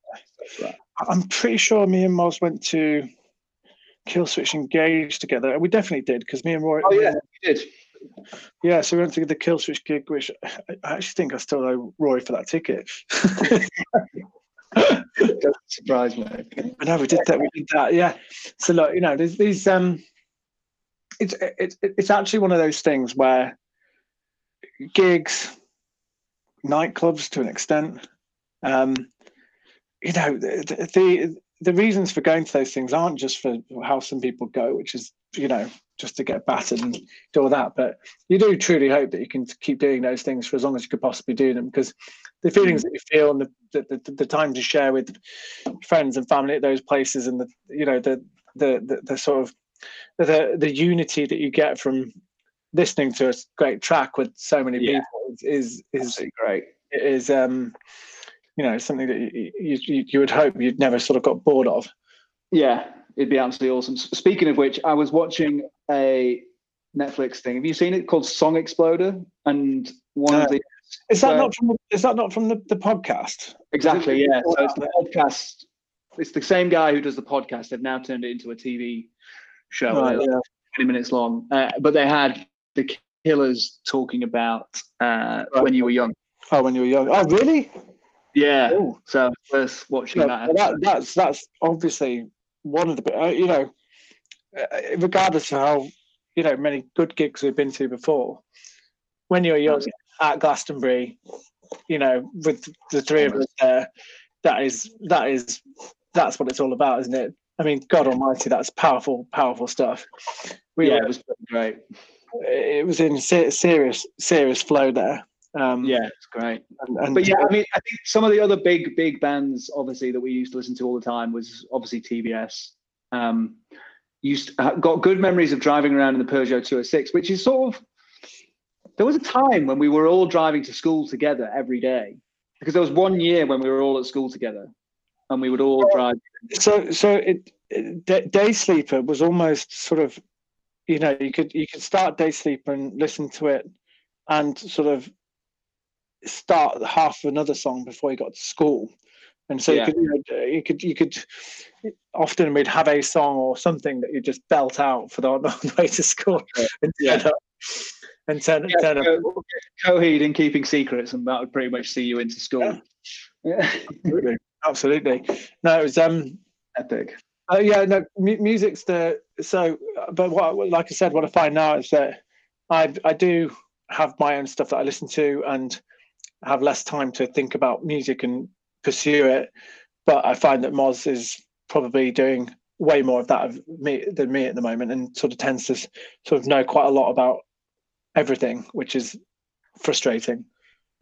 I'm 1.07 1.23
pretty 1.29 1.57
sure 1.57 1.87
me 1.87 2.03
and 2.03 2.13
Moz 2.13 2.41
went 2.41 2.61
to 2.67 3.07
Killswitch 4.07 4.53
Engage 4.53 5.19
together. 5.19 5.57
We 5.59 5.69
definitely 5.69 6.01
did 6.01 6.19
because 6.21 6.43
me 6.43 6.53
and 6.55 6.63
Roy. 6.63 6.81
Oh 6.83 6.91
yeah, 6.91 7.13
we 7.13 7.53
did. 7.53 7.63
Yeah. 8.63 8.81
So 8.81 8.97
we 8.97 9.01
went 9.01 9.13
to 9.15 9.25
the 9.25 9.35
Killswitch 9.35 9.83
gig, 9.85 10.09
which 10.09 10.31
I 10.43 10.75
actually 10.83 11.13
think 11.15 11.33
I 11.33 11.37
still 11.37 11.63
owe 11.63 11.93
Roy 11.99 12.19
for 12.19 12.33
that 12.33 12.47
ticket. 12.47 12.89
Doesn't 14.75 15.55
surprise 15.67 16.15
me. 16.17 16.25
I 16.79 16.85
know 16.85 16.97
we 16.97 17.07
did 17.07 17.19
that. 17.27 17.39
We 17.39 17.49
did 17.53 17.67
that. 17.73 17.93
Yeah. 17.93 18.15
So 18.59 18.73
look, 18.73 18.93
you 18.93 19.01
know, 19.01 19.17
there's 19.17 19.37
these. 19.37 19.67
Um, 19.67 20.03
it's 21.19 21.35
it's 21.39 21.77
it's 21.81 22.09
actually 22.09 22.39
one 22.39 22.51
of 22.51 22.57
those 22.57 22.81
things 22.81 23.15
where 23.15 23.57
gigs, 24.93 25.55
nightclubs 26.65 27.29
to 27.29 27.41
an 27.41 27.47
extent, 27.47 28.07
um, 28.63 28.95
you 30.01 30.13
know, 30.13 30.37
the, 30.37 30.89
the 30.93 31.37
the 31.61 31.73
reasons 31.73 32.11
for 32.11 32.21
going 32.21 32.43
to 32.43 32.53
those 32.53 32.73
things 32.73 32.91
aren't 32.91 33.19
just 33.19 33.39
for 33.39 33.57
how 33.83 33.99
some 33.99 34.19
people 34.19 34.47
go, 34.47 34.75
which 34.75 34.95
is 34.95 35.11
you 35.35 35.47
know 35.47 35.69
just 36.01 36.17
to 36.17 36.23
get 36.23 36.45
battered 36.45 36.79
and 36.79 36.97
do 37.31 37.41
all 37.41 37.49
that, 37.49 37.73
but 37.75 37.99
you 38.27 38.37
do 38.37 38.57
truly 38.57 38.89
hope 38.89 39.11
that 39.11 39.19
you 39.19 39.27
can 39.27 39.45
keep 39.61 39.79
doing 39.79 40.01
those 40.01 40.23
things 40.23 40.47
for 40.47 40.55
as 40.55 40.63
long 40.63 40.75
as 40.75 40.83
you 40.83 40.89
could 40.89 41.01
possibly 41.01 41.33
do 41.33 41.53
them 41.53 41.67
because 41.67 41.93
the 42.43 42.51
feelings 42.51 42.81
that 42.81 42.91
you 42.91 42.99
feel 43.09 43.31
and 43.31 43.41
the 43.41 43.51
the, 43.73 44.01
the, 44.03 44.11
the 44.11 44.25
time 44.25 44.53
to 44.53 44.61
share 44.61 44.91
with 44.91 45.15
friends 45.85 46.17
and 46.17 46.27
family 46.27 46.55
at 46.55 46.61
those 46.61 46.81
places 46.81 47.27
and 47.27 47.39
the 47.39 47.47
you 47.69 47.85
know 47.85 47.99
the 47.99 48.21
the 48.55 48.81
the, 48.85 48.99
the 49.03 49.17
sort 49.17 49.41
of 49.43 49.55
the 50.17 50.55
the 50.57 50.75
unity 50.75 51.25
that 51.25 51.39
you 51.39 51.49
get 51.49 51.79
from 51.79 52.11
listening 52.73 53.13
to 53.13 53.29
a 53.29 53.33
great 53.57 53.81
track 53.81 54.17
with 54.17 54.31
so 54.35 54.63
many 54.63 54.79
Yeah. 54.79 54.99
people 54.99 55.35
is 55.41 55.81
is 55.93 56.07
Absolutely 56.07 56.31
great. 56.43 56.63
is 56.91 57.29
um 57.29 57.73
you 58.57 58.63
know 58.63 58.77
something 58.77 59.07
that 59.07 59.17
you, 59.33 59.51
you 59.87 60.03
you 60.07 60.19
would 60.19 60.31
hope 60.31 60.59
you'd 60.59 60.79
never 60.79 60.99
sort 60.99 61.17
of 61.17 61.23
got 61.23 61.43
bored 61.43 61.67
of 61.67 61.87
Yeah, 62.51 62.87
it'd 63.15 63.29
be 63.29 63.37
absolutely 63.37 63.77
awesome. 63.77 63.97
Speaking 63.97 64.47
of 64.49 64.57
which, 64.57 64.79
I 64.83 64.93
was 64.93 65.11
watching 65.11 65.69
a 65.91 66.41
Netflix 66.97 67.37
thing. 67.37 67.55
Have 67.55 67.65
you 67.65 67.73
seen 67.73 67.93
it 67.93 68.07
called 68.07 68.25
Song 68.25 68.55
Exploder? 68.57 69.19
And 69.45 69.91
one 70.13 70.41
of 70.41 70.49
the 70.49 70.59
is 71.09 71.21
that 71.21 71.37
not 71.37 71.55
from 71.55 71.67
the, 71.69 71.75
is 71.91 72.01
that 72.01 72.15
not 72.17 72.33
from 72.33 72.49
the, 72.49 72.61
the 72.67 72.75
podcast 72.75 73.55
exactly 73.71 74.21
yeah. 74.25 74.41
So 74.43 74.55
it's 74.65 74.73
the 74.73 74.89
podcast. 74.99 75.65
It's 76.17 76.31
the 76.31 76.41
same 76.41 76.67
guy 76.67 76.91
who 76.93 76.99
does 76.99 77.15
the 77.15 77.21
podcast. 77.21 77.69
They've 77.69 77.81
now 77.81 77.99
turned 77.99 78.25
it 78.25 78.31
into 78.31 78.51
a 78.51 78.55
TV 78.55 79.07
show. 79.69 80.01
Right, 80.01 80.19
yeah. 80.19 80.39
twenty 80.75 80.87
minutes 80.87 81.11
long. 81.13 81.47
Uh, 81.51 81.71
but 81.79 81.93
they 81.93 82.05
had 82.07 82.45
the 82.75 82.89
Killers 83.25 83.79
talking 83.87 84.23
about 84.23 84.67
uh, 84.99 85.45
Right. 85.53 85.63
when 85.63 85.73
you 85.73 85.85
were 85.85 85.91
young. 85.91 86.13
oh 86.51 86.61
when 86.63 86.75
you 86.75 86.81
were 86.81 86.87
young 86.87 87.07
oh 87.09 87.23
really 87.25 87.71
Yeah. 88.35 88.71
oh 88.73 88.99
So 89.05 89.31
worth 89.53 89.85
watching 89.89 90.23
Yeah, 90.23 90.27
that. 90.27 90.55
that, 90.57 90.81
that's 90.81 91.13
that's 91.13 91.47
obviously 91.61 92.27
one 92.63 92.89
of 92.89 92.97
the 92.97 93.17
uh, 93.17 93.27
you 93.27 93.47
know 93.47 93.71
regardless 94.97 95.51
of 95.51 95.59
how 95.59 95.87
you 96.35 96.43
know 96.43 96.55
many 96.57 96.85
good 96.95 97.15
gigs 97.15 97.41
we've 97.41 97.55
been 97.55 97.71
to 97.71 97.87
before 97.87 98.39
when 99.27 99.43
you're 99.43 99.57
young 99.57 99.81
at 100.21 100.39
Glastonbury 100.39 101.17
you 101.87 101.99
know 101.99 102.29
with 102.33 102.67
the 102.91 103.01
three 103.01 103.23
of 103.23 103.33
us 103.33 103.45
there 103.59 103.87
that 104.43 104.61
is 104.63 104.93
that 105.07 105.29
is 105.29 105.61
that's 106.13 106.39
what 106.39 106.49
it's 106.49 106.59
all 106.59 106.73
about 106.73 106.99
isn't 107.01 107.13
it 107.13 107.33
I 107.59 107.63
mean 107.63 107.81
God 107.87 108.07
Almighty 108.07 108.49
that's 108.49 108.69
powerful 108.69 109.27
powerful 109.31 109.67
stuff 109.67 110.05
we 110.75 110.87
yeah, 110.87 110.95
were- 110.95 111.03
it 111.03 111.07
was 111.07 111.23
great. 111.47 111.77
it 112.33 112.85
was 112.85 112.99
in 112.99 113.19
se- 113.19 113.51
serious 113.51 114.05
serious 114.19 114.61
flow 114.61 114.91
there 114.91 115.25
um 115.59 115.83
Yeah, 115.83 116.05
it's 116.05 116.27
great. 116.31 116.63
and, 116.87 116.97
and 116.99 117.13
But 117.13 117.27
yeah, 117.27 117.35
I 117.37 117.51
mean, 117.51 117.65
I 117.75 117.79
think 117.81 117.99
some 118.05 118.23
of 118.23 118.31
the 118.31 118.39
other 118.39 118.55
big, 118.55 118.95
big 118.95 119.19
bands, 119.19 119.69
obviously, 119.75 120.09
that 120.13 120.19
we 120.21 120.31
used 120.31 120.53
to 120.53 120.57
listen 120.57 120.75
to 120.77 120.85
all 120.87 120.95
the 120.97 121.01
time 121.03 121.33
was 121.33 121.65
obviously 121.73 121.99
TBS. 121.99 122.69
Um, 123.11 123.57
used 124.21 124.51
uh, 124.59 124.75
got 124.75 125.01
good 125.01 125.19
memories 125.19 125.51
of 125.51 125.59
driving 125.59 125.93
around 125.93 126.15
in 126.15 126.25
the 126.25 126.31
Peugeot 126.31 126.65
206, 126.65 127.13
which 127.13 127.29
is 127.29 127.43
sort 127.43 127.75
of. 127.75 127.81
There 128.97 129.05
was 129.05 129.15
a 129.15 129.19
time 129.19 129.65
when 129.65 129.79
we 129.79 129.89
were 129.89 130.05
all 130.07 130.27
driving 130.27 130.63
to 130.63 130.73
school 130.73 131.07
together 131.07 131.49
every 131.55 131.79
day, 131.79 132.17
because 132.59 132.73
there 132.73 132.81
was 132.81 132.91
one 132.91 133.19
year 133.19 133.45
when 133.45 133.61
we 133.61 133.69
were 133.69 133.81
all 133.81 133.97
at 133.97 134.05
school 134.05 134.29
together, 134.29 134.67
and 135.29 135.41
we 135.41 135.49
would 135.49 135.61
all 135.61 135.89
drive. 135.93 136.15
so 136.53 136.91
so 136.91 137.15
it, 137.15 137.51
it 137.69 138.31
day, 138.31 138.51
sleeper 138.51 139.01
was 139.01 139.21
almost 139.21 139.73
sort 139.73 139.99
of 139.99 140.19
you 140.87 140.99
know 140.99 141.17
you 141.19 141.31
could 141.31 141.53
you 141.53 141.65
could 141.67 141.81
start 141.81 142.17
day 142.17 142.31
sleeper 142.31 142.73
and 142.73 142.99
listen 142.99 143.29
to 143.29 143.47
it 143.47 143.69
and 144.29 144.57
sort 144.57 144.87
of 144.87 145.09
start 146.25 146.83
half 146.83 147.23
another 147.23 147.55
song 147.55 147.83
before 147.83 148.11
you 148.11 148.17
got 148.17 148.33
to 148.33 148.39
school 148.39 148.89
and 149.51 149.61
so 149.61 149.71
Yeah. 149.73 149.87
you 149.87 149.93
could 149.93 150.01
you, 150.01 150.23
know, 150.37 150.43
you 150.45 150.63
could 150.63 150.83
you 150.83 150.95
could 150.95 151.15
often 152.13 152.53
we'd 152.53 152.67
have 152.67 152.87
a 152.87 153.01
song 153.01 153.37
or 153.37 153.57
something 153.57 154.01
that 154.01 154.11
you 154.13 154.21
just 154.21 154.41
belt 154.49 154.79
out 154.79 155.11
for 155.11 155.21
the, 155.21 155.37
the 155.39 155.73
way 155.77 155.87
to 155.87 156.03
school 156.03 156.41
and 156.81 156.91
Yeah. 156.99 157.17
turn 157.17 157.27
up 157.27 157.33
and 158.27 158.41
turn, 158.41 158.69
Yeah, 158.69 158.77
turn 158.77 158.97
up 158.99 159.05
uh, 159.05 159.41
Coheed 159.85 160.23
and 160.23 160.33
keeping 160.33 160.63
secrets, 160.63 161.13
and 161.13 161.25
that 161.27 161.39
would 161.39 161.51
pretty 161.53 161.69
much 161.69 161.89
see 161.89 162.03
you 162.03 162.19
into 162.19 162.39
school. 162.39 162.81
Yeah. 163.43 163.69
absolutely 164.05 164.37
absolutely 164.65 165.23
no 165.63 165.79
it 165.79 165.83
was 165.83 165.97
um 165.97 166.37
Epic. 166.77 167.15
Uh, 167.51 167.57
yeah, 167.57 167.83
no, 167.83 168.05
mu- 168.17 168.37
music's 168.37 168.85
the 168.85 169.19
so. 169.41 169.77
But 170.13 170.29
what, 170.29 170.55
like 170.69 170.85
I 170.89 170.95
said, 170.95 171.11
what 171.11 171.25
I 171.25 171.27
find 171.27 171.53
now 171.53 171.77
is 171.77 171.89
that 171.89 172.21
I 172.69 172.93
I 173.03 173.11
do 173.11 173.53
have 173.89 174.13
my 174.19 174.37
own 174.37 174.47
stuff 174.47 174.69
that 174.69 174.77
I 174.77 174.83
listen 174.83 175.09
to 175.09 175.43
and 175.45 175.77
have 176.45 176.61
less 176.61 176.85
time 176.85 177.11
to 177.13 177.27
think 177.27 177.55
about 177.55 177.83
music 177.83 178.23
and 178.23 178.47
pursue 178.83 179.27
it. 179.27 179.51
But 180.05 180.25
I 180.25 180.33
find 180.33 180.63
that 180.63 180.73
Moz 180.73 181.07
is 181.07 181.41
probably 181.69 182.11
doing 182.11 182.49
way 182.79 183.01
more 183.03 183.19
of 183.19 183.27
that 183.27 183.45
of 183.45 183.59
me 183.67 184.05
than 184.11 184.31
me 184.31 184.45
at 184.45 184.55
the 184.55 184.61
moment, 184.61 184.91
and 184.91 185.15
sort 185.15 185.31
of 185.31 185.37
tends 185.37 185.67
to 185.67 185.75
sort 185.75 186.41
of 186.41 186.47
know 186.47 186.63
quite 186.63 186.87
a 186.87 186.91
lot 186.91 187.11
about 187.11 187.39
everything, 188.15 188.65
which 188.73 188.95
is 188.95 189.17
frustrating. 189.81 190.45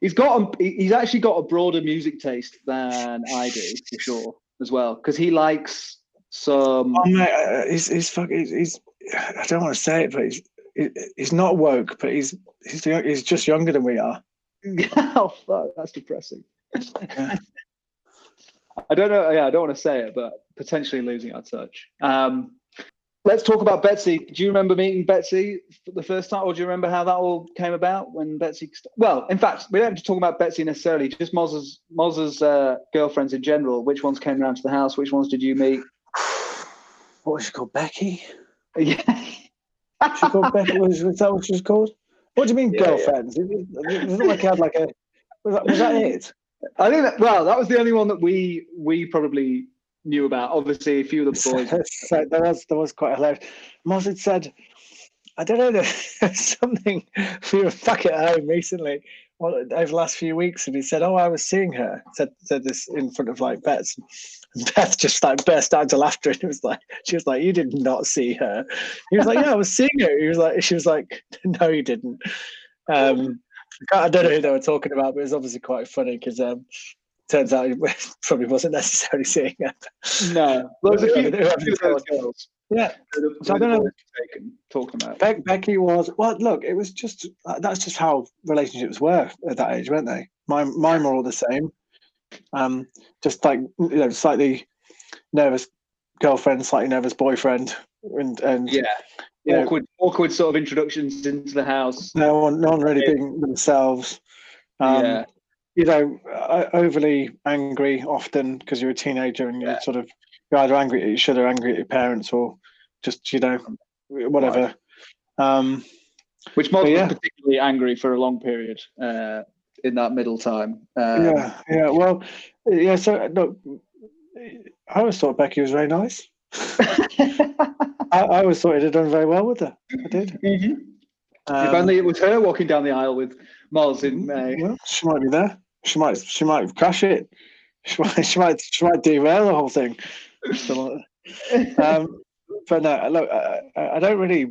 he's 0.00 0.14
got 0.14 0.40
a, 0.40 0.50
he's 0.62 0.92
actually 0.92 1.20
got 1.20 1.36
a 1.36 1.42
broader 1.42 1.80
music 1.80 2.20
taste 2.20 2.58
than 2.66 3.22
I 3.34 3.50
do 3.50 3.60
for 3.90 3.98
sure 4.00 4.34
as 4.60 4.70
well 4.70 4.94
because 4.94 5.16
he 5.16 5.30
likes 5.30 5.98
some 6.30 6.94
Oh, 6.96 7.04
mate, 7.06 7.30
uh, 7.30 7.66
he's 7.70 7.88
he's 7.88 8.10
fuck, 8.10 8.30
he's, 8.30 8.50
he's 8.50 8.80
I 9.14 9.44
don't 9.46 9.62
want 9.62 9.74
to 9.74 9.80
say 9.80 10.04
it, 10.04 10.12
but 10.12 10.24
he's 10.24 10.42
he- 10.74 11.10
he's 11.16 11.32
not 11.32 11.56
woke, 11.58 11.98
but 11.98 12.12
he's 12.12 12.34
he's 12.64 12.84
he's 12.84 13.22
just 13.22 13.46
younger 13.46 13.72
than 13.72 13.82
we 13.84 13.98
are. 13.98 14.22
oh 14.96 15.32
fuck 15.46 15.68
that's 15.76 15.92
depressing 15.92 16.44
I 18.90 18.94
don't 18.94 19.10
know 19.10 19.30
yeah 19.30 19.46
I 19.46 19.50
don't 19.50 19.66
want 19.66 19.76
to 19.76 19.80
say 19.80 20.00
it 20.00 20.14
but 20.14 20.32
potentially 20.56 21.02
losing 21.02 21.32
our 21.32 21.42
touch 21.42 21.86
um 22.02 22.52
let's 23.24 23.42
talk 23.42 23.60
about 23.60 23.82
Betsy 23.82 24.18
do 24.18 24.42
you 24.42 24.48
remember 24.48 24.74
meeting 24.74 25.04
Betsy 25.04 25.60
for 25.84 25.92
the 25.92 26.02
first 26.02 26.30
time 26.30 26.44
or 26.44 26.52
do 26.52 26.60
you 26.60 26.66
remember 26.66 26.88
how 26.88 27.04
that 27.04 27.14
all 27.16 27.46
came 27.56 27.72
about 27.72 28.12
when 28.12 28.38
Betsy 28.38 28.66
st- 28.72 28.92
well 28.96 29.26
in 29.28 29.38
fact 29.38 29.66
we 29.70 29.78
don't 29.78 29.90
have 29.90 29.98
to 29.98 30.04
talk 30.04 30.16
about 30.16 30.38
Betsy 30.38 30.64
necessarily 30.64 31.08
just 31.08 31.32
Moz's 31.34 31.80
Moz's 31.90 32.42
uh, 32.42 32.76
girlfriends 32.92 33.32
in 33.32 33.42
general 33.42 33.84
which 33.84 34.02
ones 34.02 34.18
came 34.18 34.42
around 34.42 34.56
to 34.56 34.62
the 34.62 34.70
house 34.70 34.96
which 34.96 35.12
ones 35.12 35.28
did 35.28 35.42
you 35.42 35.54
meet 35.54 35.80
What 37.24 37.34
was 37.34 37.44
she 37.46 37.52
called? 37.52 37.72
Becky. 37.72 38.22
yeah 38.76 39.02
She 40.18 40.28
called 40.28 40.52
Becky. 40.52 40.78
Was, 40.78 41.02
was 41.02 41.18
that 41.18 41.32
what 41.32 41.44
she 41.44 41.52
was 41.52 41.60
called? 41.60 41.90
What 42.38 42.46
do 42.46 42.52
you 42.52 42.56
mean 42.56 42.72
Yeah, 42.72 42.80
yeah. 42.80 42.86
girlfriends? 42.86 43.36
It, 43.36 43.46
it, 43.50 43.66
it 43.72 44.04
was 44.04 44.18
not 44.18 44.28
like 44.28 44.40
he 44.40 44.46
had 44.46 44.60
like 44.60 44.76
a. 44.76 44.86
Was 45.42 45.54
that, 45.54 45.66
was 45.66 45.78
that 45.78 45.94
it? 45.96 46.32
I 46.78 46.88
think 46.88 47.02
that, 47.02 47.18
well, 47.18 47.44
that 47.44 47.58
was 47.58 47.66
the 47.66 47.78
only 47.78 47.92
one 47.92 48.06
that 48.08 48.20
we 48.20 48.66
we 48.76 49.06
probably 49.06 49.66
knew 50.04 50.24
about. 50.24 50.52
Obviously, 50.52 51.00
a 51.00 51.04
few 51.04 51.28
of 51.28 51.34
the 51.34 51.50
boys. 51.50 51.68
so 52.08 52.24
there 52.30 52.42
was 52.42 52.64
there 52.68 52.78
was 52.78 52.92
quite 52.92 53.16
hilarious. 53.16 53.44
Moz 53.86 54.04
had 54.04 54.18
said, 54.18 54.52
I 55.36 55.42
don't 55.42 55.58
know, 55.58 55.72
there's 56.20 56.56
something. 56.60 57.04
We 57.52 57.64
were 57.64 57.72
back 57.84 58.06
at 58.06 58.36
home 58.36 58.46
recently, 58.46 59.02
well, 59.38 59.54
over 59.54 59.86
the 59.86 59.94
last 59.94 60.16
few 60.16 60.34
weeks, 60.34 60.66
and 60.66 60.74
he 60.74 60.82
said, 60.82 61.02
"Oh, 61.02 61.14
I 61.14 61.28
was 61.28 61.44
seeing 61.44 61.72
her." 61.72 62.02
Said 62.14 62.30
said 62.40 62.64
this 62.64 62.88
in 62.88 63.10
front 63.12 63.28
of 63.28 63.40
like 63.40 63.62
Beth, 63.62 63.88
and 64.54 64.70
Beth 64.74 64.98
just 64.98 65.22
like 65.22 65.44
burst 65.44 65.72
out 65.74 65.82
into 65.82 65.96
laughter, 65.96 66.30
and 66.30 66.42
it 66.42 66.46
was 66.46 66.64
like 66.64 66.80
she 67.06 67.16
was 67.16 67.26
like, 67.26 67.42
"You 67.42 67.52
did 67.52 67.72
not 67.74 68.06
see 68.06 68.34
her." 68.34 68.64
He 69.10 69.16
was 69.16 69.26
like, 69.26 69.38
"Yeah, 69.38 69.52
I 69.52 69.56
was 69.56 69.72
seeing 69.72 69.90
her." 70.00 70.18
He 70.18 70.26
was 70.26 70.38
like, 70.38 70.62
"She 70.62 70.74
was 70.74 70.86
like, 70.86 71.22
no, 71.44 71.68
you 71.68 71.82
didn't." 71.82 72.20
Um, 72.92 73.40
I 73.92 74.08
don't 74.08 74.24
know 74.24 74.30
who 74.30 74.40
they 74.40 74.50
were 74.50 74.58
talking 74.58 74.92
about, 74.92 75.14
but 75.14 75.20
it 75.20 75.24
was 75.24 75.34
obviously 75.34 75.60
quite 75.60 75.86
funny 75.86 76.18
because 76.18 76.40
um, 76.40 76.64
turns 77.28 77.52
out 77.52 77.68
he 77.68 77.74
probably 78.22 78.46
wasn't 78.46 78.72
necessarily 78.72 79.24
seeing 79.24 79.54
her. 79.60 79.74
No, 80.32 80.70
there 80.82 80.92
was 80.92 81.02
a 81.02 81.12
few, 81.12 81.30
Whoever- 81.30 81.54
a 81.54 81.60
few 81.60 81.72
of 81.74 81.78
those 81.78 82.02
girls. 82.04 82.48
Yeah, 82.70 82.92
that 83.14 83.36
So 83.44 83.54
I 83.54 83.58
don't 83.58 83.70
know- 83.70 83.90
taken, 84.20 84.52
talking 84.70 85.02
about. 85.02 85.18
Beck, 85.18 85.42
Becky 85.44 85.78
was 85.78 86.10
well. 86.18 86.36
Look, 86.38 86.64
it 86.64 86.74
was 86.74 86.92
just 86.92 87.26
uh, 87.46 87.58
that's 87.60 87.82
just 87.84 87.96
how 87.96 88.26
relationships 88.44 89.00
were 89.00 89.30
at 89.48 89.56
that 89.56 89.72
age, 89.74 89.88
weren't 89.90 90.06
they? 90.06 90.28
Mine, 90.48 90.78
mine 90.78 91.02
were 91.02 91.14
all 91.14 91.22
the 91.22 91.32
same. 91.32 91.72
Um, 92.52 92.86
just 93.22 93.42
like 93.44 93.60
you 93.78 93.88
know, 93.88 94.10
slightly 94.10 94.66
nervous 95.32 95.66
girlfriend, 96.20 96.66
slightly 96.66 96.88
nervous 96.88 97.14
boyfriend, 97.14 97.74
and 98.02 98.38
and 98.40 98.68
Yeah, 98.70 98.82
you 99.44 99.54
know, 99.54 99.62
awkward, 99.64 99.86
awkward 99.98 100.32
sort 100.32 100.54
of 100.54 100.56
introductions 100.60 101.24
into 101.24 101.54
the 101.54 101.64
house. 101.64 102.14
no 102.14 102.38
one, 102.38 102.60
no 102.60 102.68
one 102.70 102.80
really 102.80 103.00
Yeah. 103.06 103.14
being 103.14 103.40
themselves. 103.40 104.20
Um, 104.80 105.04
yeah, 105.04 105.24
You 105.74 105.84
know, 105.86 106.18
overly 106.74 107.30
angry 107.46 108.02
often 108.02 108.58
because 108.58 108.82
you're 108.82 108.90
a 108.90 108.94
teenager 108.94 109.48
and 109.48 109.62
you're 109.62 109.70
Yeah. 109.72 109.80
sort 109.80 109.96
of 109.96 110.10
you're 110.50 110.60
either 110.60 110.74
angry 110.74 111.02
at 111.02 111.08
each 111.08 111.28
other, 111.28 111.46
angry 111.46 111.72
at 111.72 111.76
your 111.76 111.86
parents, 111.86 112.32
or 112.32 112.56
just 113.02 113.32
you 113.32 113.40
know 113.40 113.58
whatever. 114.08 114.74
Um, 115.38 115.84
which 116.54 116.70
but 116.70 116.88
yeah. 116.88 117.08
particularly 117.08 117.58
angry 117.58 117.94
for 117.94 118.14
a 118.14 118.20
long 118.20 118.40
period 118.40 118.80
uh, 119.02 119.42
in 119.84 119.94
that 119.96 120.12
middle 120.12 120.38
time. 120.38 120.86
Um, 120.96 121.24
yeah, 121.24 121.60
yeah. 121.68 121.90
Well, 121.90 122.22
yeah. 122.66 122.96
So 122.96 123.28
look, 123.32 123.58
I 124.88 125.00
always 125.00 125.18
thought 125.18 125.38
Becky 125.38 125.60
was 125.60 125.70
very 125.70 125.88
nice. 125.88 126.28
I, 126.52 127.64
I 128.12 128.42
always 128.42 128.60
thought 128.60 128.74
he'd 128.74 128.84
have 128.84 128.92
done 128.92 129.10
very 129.10 129.26
well 129.26 129.46
with 129.46 129.60
her. 129.60 129.76
I 129.92 130.08
did. 130.08 130.38
Mhm. 130.42 130.76
Um, 131.46 131.66
if 131.66 131.72
only 131.72 131.96
it 131.96 132.04
was 132.04 132.18
her 132.18 132.40
walking 132.40 132.66
down 132.66 132.84
the 132.84 132.90
aisle 132.90 133.16
with 133.16 133.38
Moz 133.72 134.04
in 134.04 134.26
May. 134.26 134.56
well, 134.60 134.76
she 134.86 135.06
might 135.06 135.22
be 135.22 135.28
there. 135.28 135.58
She 135.84 135.98
might. 135.98 136.18
She 136.18 136.44
might 136.44 136.74
crash 136.76 137.02
it. 137.02 137.28
She 137.84 138.02
might. 138.02 138.22
She 138.26 138.38
might. 138.38 138.60
She 138.60 138.84
might 138.84 139.02
derail 139.02 139.46
the 139.46 139.54
whole 139.54 139.68
thing. 139.68 139.96
Um, 141.82 142.20
but 142.68 142.82
no, 142.82 143.08
look, 143.10 143.30
I, 143.30 143.60
I 143.76 143.98
don't 143.98 144.18
really. 144.18 144.46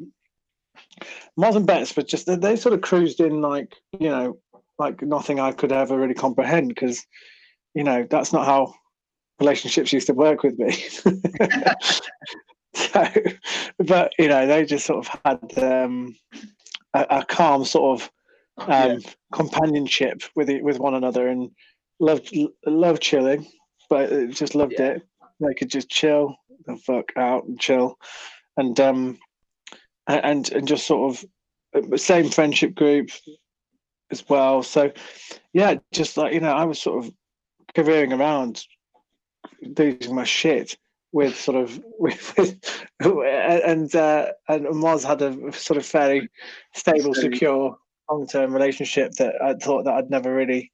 Moz 1.40 1.56
and 1.56 1.66
Betts, 1.66 1.94
but 1.94 2.08
just 2.08 2.28
they, 2.28 2.56
sort 2.56 2.74
of 2.74 2.82
cruised 2.82 3.20
in 3.20 3.42
like 3.42 3.76
you 4.00 4.10
know, 4.10 4.38
like 4.80 5.02
nothing 5.02 5.40
I 5.40 5.52
could 5.52 5.72
ever 5.72 5.98
really 5.98 6.14
comprehend 6.14 6.70
because, 6.70 7.06
you 7.74 7.84
know, 7.84 8.06
that's 8.10 8.34
not 8.34 8.46
how 8.46 8.74
relationships 9.40 9.94
used 9.94 10.08
to 10.08 10.14
work 10.14 10.44
with 10.44 10.58
me. 10.60 10.72
so, 12.76 13.06
but 13.80 14.14
you 14.18 14.28
know, 14.28 14.48
they 14.48 14.66
just 14.66 14.86
sort 14.86 15.06
of 15.06 15.20
had 15.26 15.64
um, 15.64 16.16
a, 16.94 17.06
a 17.10 17.26
calm 17.26 17.66
sort 17.66 18.02
of 18.02 18.12
um, 18.68 19.02
companionship 19.32 20.24
with 20.36 20.50
it, 20.50 20.64
with 20.64 20.80
one 20.80 20.96
another 20.96 21.28
and 21.28 21.52
loved 22.00 22.36
loved 22.66 23.02
chilling, 23.02 23.48
but 23.90 24.30
just 24.30 24.56
loved 24.56 24.76
Yeah. 24.78 24.86
it. 24.86 25.08
They 25.40 25.54
could 25.54 25.70
just 25.70 25.90
chill 25.90 26.36
the 26.66 26.78
fuck 26.78 27.12
out 27.16 27.46
and 27.46 27.60
chill, 27.60 27.98
and 28.56 28.80
um, 28.80 29.20
and 30.08 30.52
and 30.52 30.68
just 30.68 30.88
sort 30.88 31.14
of 31.14 31.94
uh, 31.94 31.98
same 31.98 32.30
friendship 32.30 32.76
group 32.76 33.10
as 34.12 34.28
well. 34.28 34.64
So 34.64 34.92
yeah, 35.54 35.76
just 35.92 36.18
like 36.18 36.34
you 36.34 36.40
know, 36.40 36.54
I 36.54 36.66
was 36.66 36.82
sort 36.82 37.06
of 37.06 37.12
careering 37.76 38.18
around 38.18 38.64
losing 39.62 40.16
my 40.16 40.24
shit 40.24 40.78
with 41.12 41.38
sort 41.38 41.58
of 41.58 41.80
with, 42.00 42.34
with 42.38 42.88
and 43.02 43.96
uh, 43.96 44.32
and 44.48 44.66
Moz 44.68 45.06
had 45.06 45.22
a 45.22 45.52
sort 45.54 45.78
of 45.78 45.86
fairly 45.86 46.30
stable, 46.74 47.14
secure, 47.14 47.78
long 48.10 48.28
term 48.28 48.54
relationship 48.54 49.14
that 49.14 49.36
I 49.42 49.54
thought 49.54 49.86
that 49.86 49.94
I'd 49.94 50.10
never 50.10 50.34
really 50.34 50.72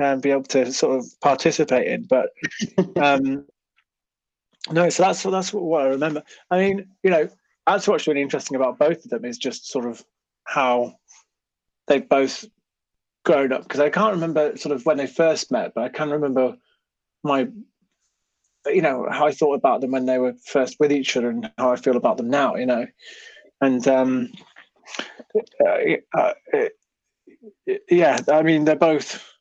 um, 0.00 0.20
be 0.20 0.30
able 0.30 0.44
to 0.44 0.72
sort 0.72 0.98
of 0.98 1.06
participate 1.20 1.88
in. 1.88 2.04
But 2.04 2.30
um, 2.96 3.46
no, 4.70 4.88
so 4.88 5.02
that's 5.02 5.22
that's 5.22 5.52
what 5.52 5.82
I 5.82 5.88
remember. 5.88 6.22
I 6.50 6.58
mean, 6.58 6.86
you 7.02 7.10
know, 7.10 7.28
that's 7.66 7.88
what's 7.88 8.06
really 8.06 8.22
interesting 8.22 8.56
about 8.56 8.78
both 8.78 9.04
of 9.04 9.10
them 9.10 9.24
is 9.24 9.38
just 9.38 9.68
sort 9.68 9.86
of 9.86 10.04
how 10.44 10.94
they've 11.88 12.08
both 12.08 12.44
grown 13.24 13.52
up 13.52 13.62
because 13.62 13.80
I 13.80 13.90
can't 13.90 14.14
remember 14.14 14.56
sort 14.56 14.74
of 14.74 14.84
when 14.86 14.96
they 14.96 15.06
first 15.06 15.50
met, 15.50 15.72
but 15.74 15.84
I 15.84 15.88
can 15.88 16.10
remember 16.10 16.56
my 17.24 17.48
you 18.66 18.82
know 18.82 19.08
how 19.10 19.26
I 19.26 19.32
thought 19.32 19.54
about 19.54 19.80
them 19.80 19.90
when 19.90 20.06
they 20.06 20.18
were 20.18 20.34
first 20.46 20.78
with 20.78 20.92
each 20.92 21.16
other 21.16 21.30
and 21.30 21.50
how 21.58 21.72
I 21.72 21.76
feel 21.76 21.96
about 21.96 22.16
them 22.16 22.30
now, 22.30 22.54
you 22.54 22.66
know, 22.66 22.86
and 23.60 23.86
um, 23.88 24.32
uh, 25.64 25.96
uh, 26.14 26.34
yeah, 27.90 28.18
I 28.30 28.42
mean 28.42 28.64
they're 28.64 28.76
both 28.76 29.31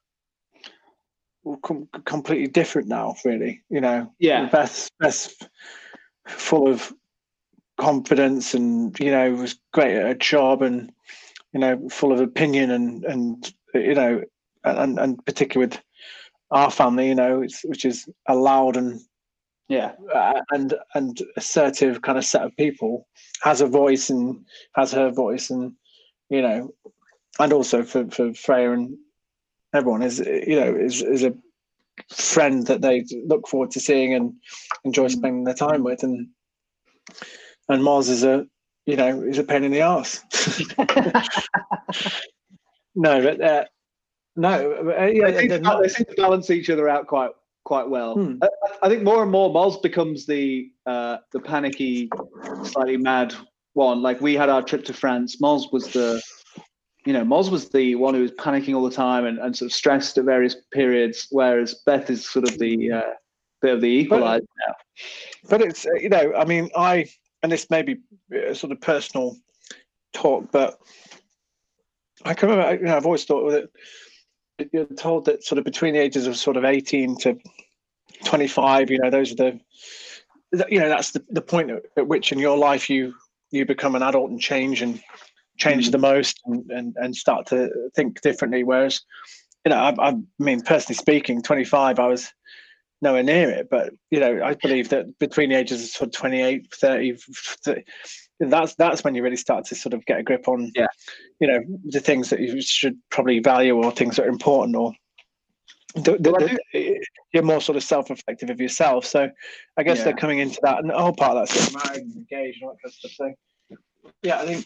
com- 1.63 1.89
completely 2.05 2.47
different 2.47 2.87
now, 2.87 3.15
really. 3.25 3.61
You 3.69 3.81
know, 3.81 4.13
Yeah. 4.19 4.49
Beth's 4.49 4.89
Beth's 4.99 5.35
full 6.27 6.67
of 6.67 6.93
confidence 7.77 8.53
and 8.53 8.97
you 8.99 9.09
know 9.09 9.31
was 9.33 9.59
great 9.73 9.95
at 9.97 10.03
her 10.05 10.13
job 10.13 10.61
and 10.61 10.91
you 11.51 11.59
know 11.59 11.89
full 11.89 12.11
of 12.11 12.19
opinion 12.19 12.69
and 12.69 13.03
and 13.05 13.53
you 13.73 13.95
know 13.95 14.21
and 14.63 14.99
and 14.99 15.25
particularly 15.25 15.67
with 15.67 15.81
our 16.51 16.69
family, 16.69 17.07
you 17.07 17.15
know, 17.15 17.41
it's, 17.41 17.63
which 17.63 17.85
is 17.85 18.07
a 18.27 18.35
loud 18.35 18.75
and 18.77 18.99
Yeah, 19.69 19.93
uh, 20.13 20.41
and 20.51 20.73
and 20.95 21.21
assertive 21.37 22.01
kind 22.01 22.17
of 22.17 22.25
set 22.25 22.43
of 22.43 22.55
people 22.57 23.07
has 23.41 23.61
a 23.61 23.67
voice 23.67 24.09
and 24.09 24.45
has 24.75 24.91
her 24.91 25.09
voice 25.11 25.49
and 25.49 25.71
you 26.29 26.41
know 26.41 26.73
and 27.39 27.53
also 27.53 27.83
for 27.83 28.05
for 28.11 28.33
Freya 28.33 28.73
and 28.73 28.97
everyone 29.73 30.01
is 30.01 30.19
you 30.19 30.59
know 30.59 30.75
is 30.75 31.01
is 31.01 31.23
a 31.23 31.33
friend 32.13 32.67
that 32.67 32.81
they 32.81 33.05
look 33.25 33.47
forward 33.47 33.71
to 33.71 33.79
seeing 33.79 34.13
and 34.13 34.33
enjoy 34.85 35.07
spending 35.07 35.43
their 35.43 35.53
time 35.53 35.83
with 35.83 36.03
and 36.03 36.27
and 37.69 37.81
Moz 37.81 38.09
is 38.09 38.23
a 38.23 38.45
you 38.85 38.95
know 38.95 39.21
is 39.21 39.37
a 39.37 39.43
pain 39.43 39.63
in 39.63 39.71
the 39.71 39.81
ass 39.81 40.21
no 42.95 43.21
but 43.21 43.41
uh, 43.41 43.65
no 44.35 44.81
but, 44.83 44.99
uh, 44.99 45.05
yeah 45.05 45.31
they, 45.31 45.39
seem 45.39 45.49
they're 45.49 45.57
to, 45.59 45.63
not- 45.63 45.81
they 45.81 45.89
seem 45.89 46.05
to 46.05 46.15
balance 46.15 46.49
each 46.49 46.69
other 46.69 46.89
out 46.89 47.07
quite 47.07 47.31
quite 47.63 47.89
well. 47.89 48.15
Hmm. 48.15 48.37
I, 48.41 48.47
I 48.83 48.89
think 48.89 49.03
more 49.03 49.21
and 49.21 49.31
more 49.31 49.49
Moz 49.49 49.81
becomes 49.81 50.25
the 50.25 50.71
uh, 50.85 51.17
the 51.31 51.39
panicky, 51.39 52.09
slightly 52.63 52.97
mad 52.97 53.33
one. 53.73 54.01
Like 54.01 54.21
we 54.21 54.35
had 54.35 54.49
our 54.49 54.61
trip 54.61 54.83
to 54.85 54.93
France. 54.93 55.37
Moz 55.41 55.71
was 55.71 55.87
the, 55.87 56.21
you 57.05 57.13
know, 57.13 57.23
Moz 57.23 57.49
was 57.49 57.69
the 57.69 57.95
one 57.95 58.13
who 58.13 58.21
was 58.21 58.31
panicking 58.31 58.75
all 58.75 58.83
the 58.83 58.95
time 58.95 59.25
and, 59.25 59.39
and 59.39 59.55
sort 59.55 59.71
of 59.71 59.73
stressed 59.73 60.17
at 60.17 60.25
various 60.25 60.55
periods, 60.71 61.27
whereas 61.31 61.81
Beth 61.85 62.09
is 62.09 62.29
sort 62.29 62.47
of 62.47 62.59
the 62.59 62.91
uh, 62.91 63.01
bit 63.61 63.75
of 63.75 63.81
the 63.81 63.87
equalizer 63.87 64.45
now. 64.67 64.73
but 65.49 65.61
it's 65.61 65.85
uh, 65.85 65.93
you 65.93 66.09
know 66.09 66.33
i 66.35 66.43
mean 66.43 66.69
i 66.75 67.07
and 67.43 67.51
this 67.51 67.69
may 67.69 67.81
be 67.81 67.97
uh, 68.35 68.53
sort 68.53 68.71
of 68.71 68.81
personal 68.81 69.37
talk 70.13 70.51
but 70.51 70.79
i 72.25 72.33
can 72.33 72.49
remember 72.49 72.73
you 72.75 72.87
know 72.87 72.97
i've 72.97 73.05
always 73.05 73.23
thought 73.23 73.49
that 73.51 73.69
you're 74.73 74.85
told 74.85 75.25
that 75.25 75.43
sort 75.43 75.57
of 75.57 75.65
between 75.65 75.93
the 75.93 75.99
ages 75.99 76.27
of 76.27 76.35
sort 76.35 76.57
of 76.57 76.65
18 76.65 77.17
to 77.17 77.37
25 78.25 78.91
you 78.91 78.99
know 78.99 79.09
those 79.09 79.31
are 79.31 79.35
the 79.35 79.59
you 80.69 80.79
know 80.79 80.89
that's 80.89 81.11
the, 81.11 81.23
the 81.29 81.41
point 81.41 81.71
at 81.97 82.07
which 82.07 82.31
in 82.31 82.39
your 82.39 82.57
life 82.57 82.89
you 82.89 83.13
you 83.51 83.65
become 83.65 83.95
an 83.95 84.03
adult 84.03 84.29
and 84.29 84.41
change 84.41 84.81
and 84.81 85.01
change 85.57 85.91
the 85.91 85.97
mm. 85.97 86.01
most 86.01 86.39
and, 86.45 86.69
and 86.71 86.95
and 86.97 87.15
start 87.15 87.45
to 87.47 87.69
think 87.95 88.21
differently 88.21 88.63
whereas 88.63 89.01
you 89.65 89.69
know 89.69 89.77
I, 89.77 90.09
I 90.09 90.15
mean 90.39 90.61
personally 90.61 90.95
speaking 90.95 91.41
25 91.41 91.99
i 91.99 92.07
was 92.07 92.31
nowhere 93.01 93.23
near 93.23 93.49
it. 93.49 93.67
But 93.69 93.93
you 94.09 94.19
know, 94.19 94.41
I 94.43 94.55
believe 94.55 94.89
that 94.89 95.17
between 95.19 95.49
the 95.49 95.55
ages 95.55 95.83
of 95.83 95.89
sort 95.89 96.07
of 96.09 96.13
28, 96.13 96.67
30, 96.73 97.17
30, 97.65 97.83
that's 98.39 98.75
that's 98.75 99.03
when 99.03 99.15
you 99.15 99.23
really 99.23 99.35
start 99.35 99.65
to 99.65 99.75
sort 99.75 99.93
of 99.93 100.05
get 100.05 100.19
a 100.19 100.23
grip 100.23 100.47
on, 100.47 100.71
Yeah. 100.75 100.87
you 101.39 101.47
know, 101.47 101.59
the 101.85 101.99
things 101.99 102.29
that 102.29 102.39
you 102.39 102.61
should 102.61 102.97
probably 103.09 103.39
value 103.39 103.75
or 103.75 103.91
things 103.91 104.15
that 104.15 104.25
are 104.25 104.29
important 104.29 104.75
or. 104.75 104.93
The, 105.93 106.13
the, 106.13 106.57
the- 106.71 107.05
you're 107.33 107.43
more 107.43 107.59
sort 107.59 107.75
of 107.75 107.83
self-reflective 107.83 108.49
of 108.49 108.61
yourself, 108.61 109.05
so 109.05 109.29
I 109.75 109.83
guess 109.83 109.97
Yeah. 109.97 110.05
they're 110.05 110.15
coming 110.15 110.39
into 110.39 110.57
that, 110.63 110.79
and 110.79 110.89
the 110.89 110.97
whole 110.97 111.13
part 111.13 111.35
of 111.35 111.49
that 111.49 111.53
sort 111.53 111.67
of 111.67 111.91
married 111.91 112.15
engaged 112.15 112.61
and 112.61 112.69
all 112.69 112.75
that 112.75 112.81
kind 112.81 112.85
of 112.85 112.93
stuff. 112.93 113.11
So, 113.11 113.77
yeah, 114.23 114.39
I 114.39 114.45
think 114.45 114.65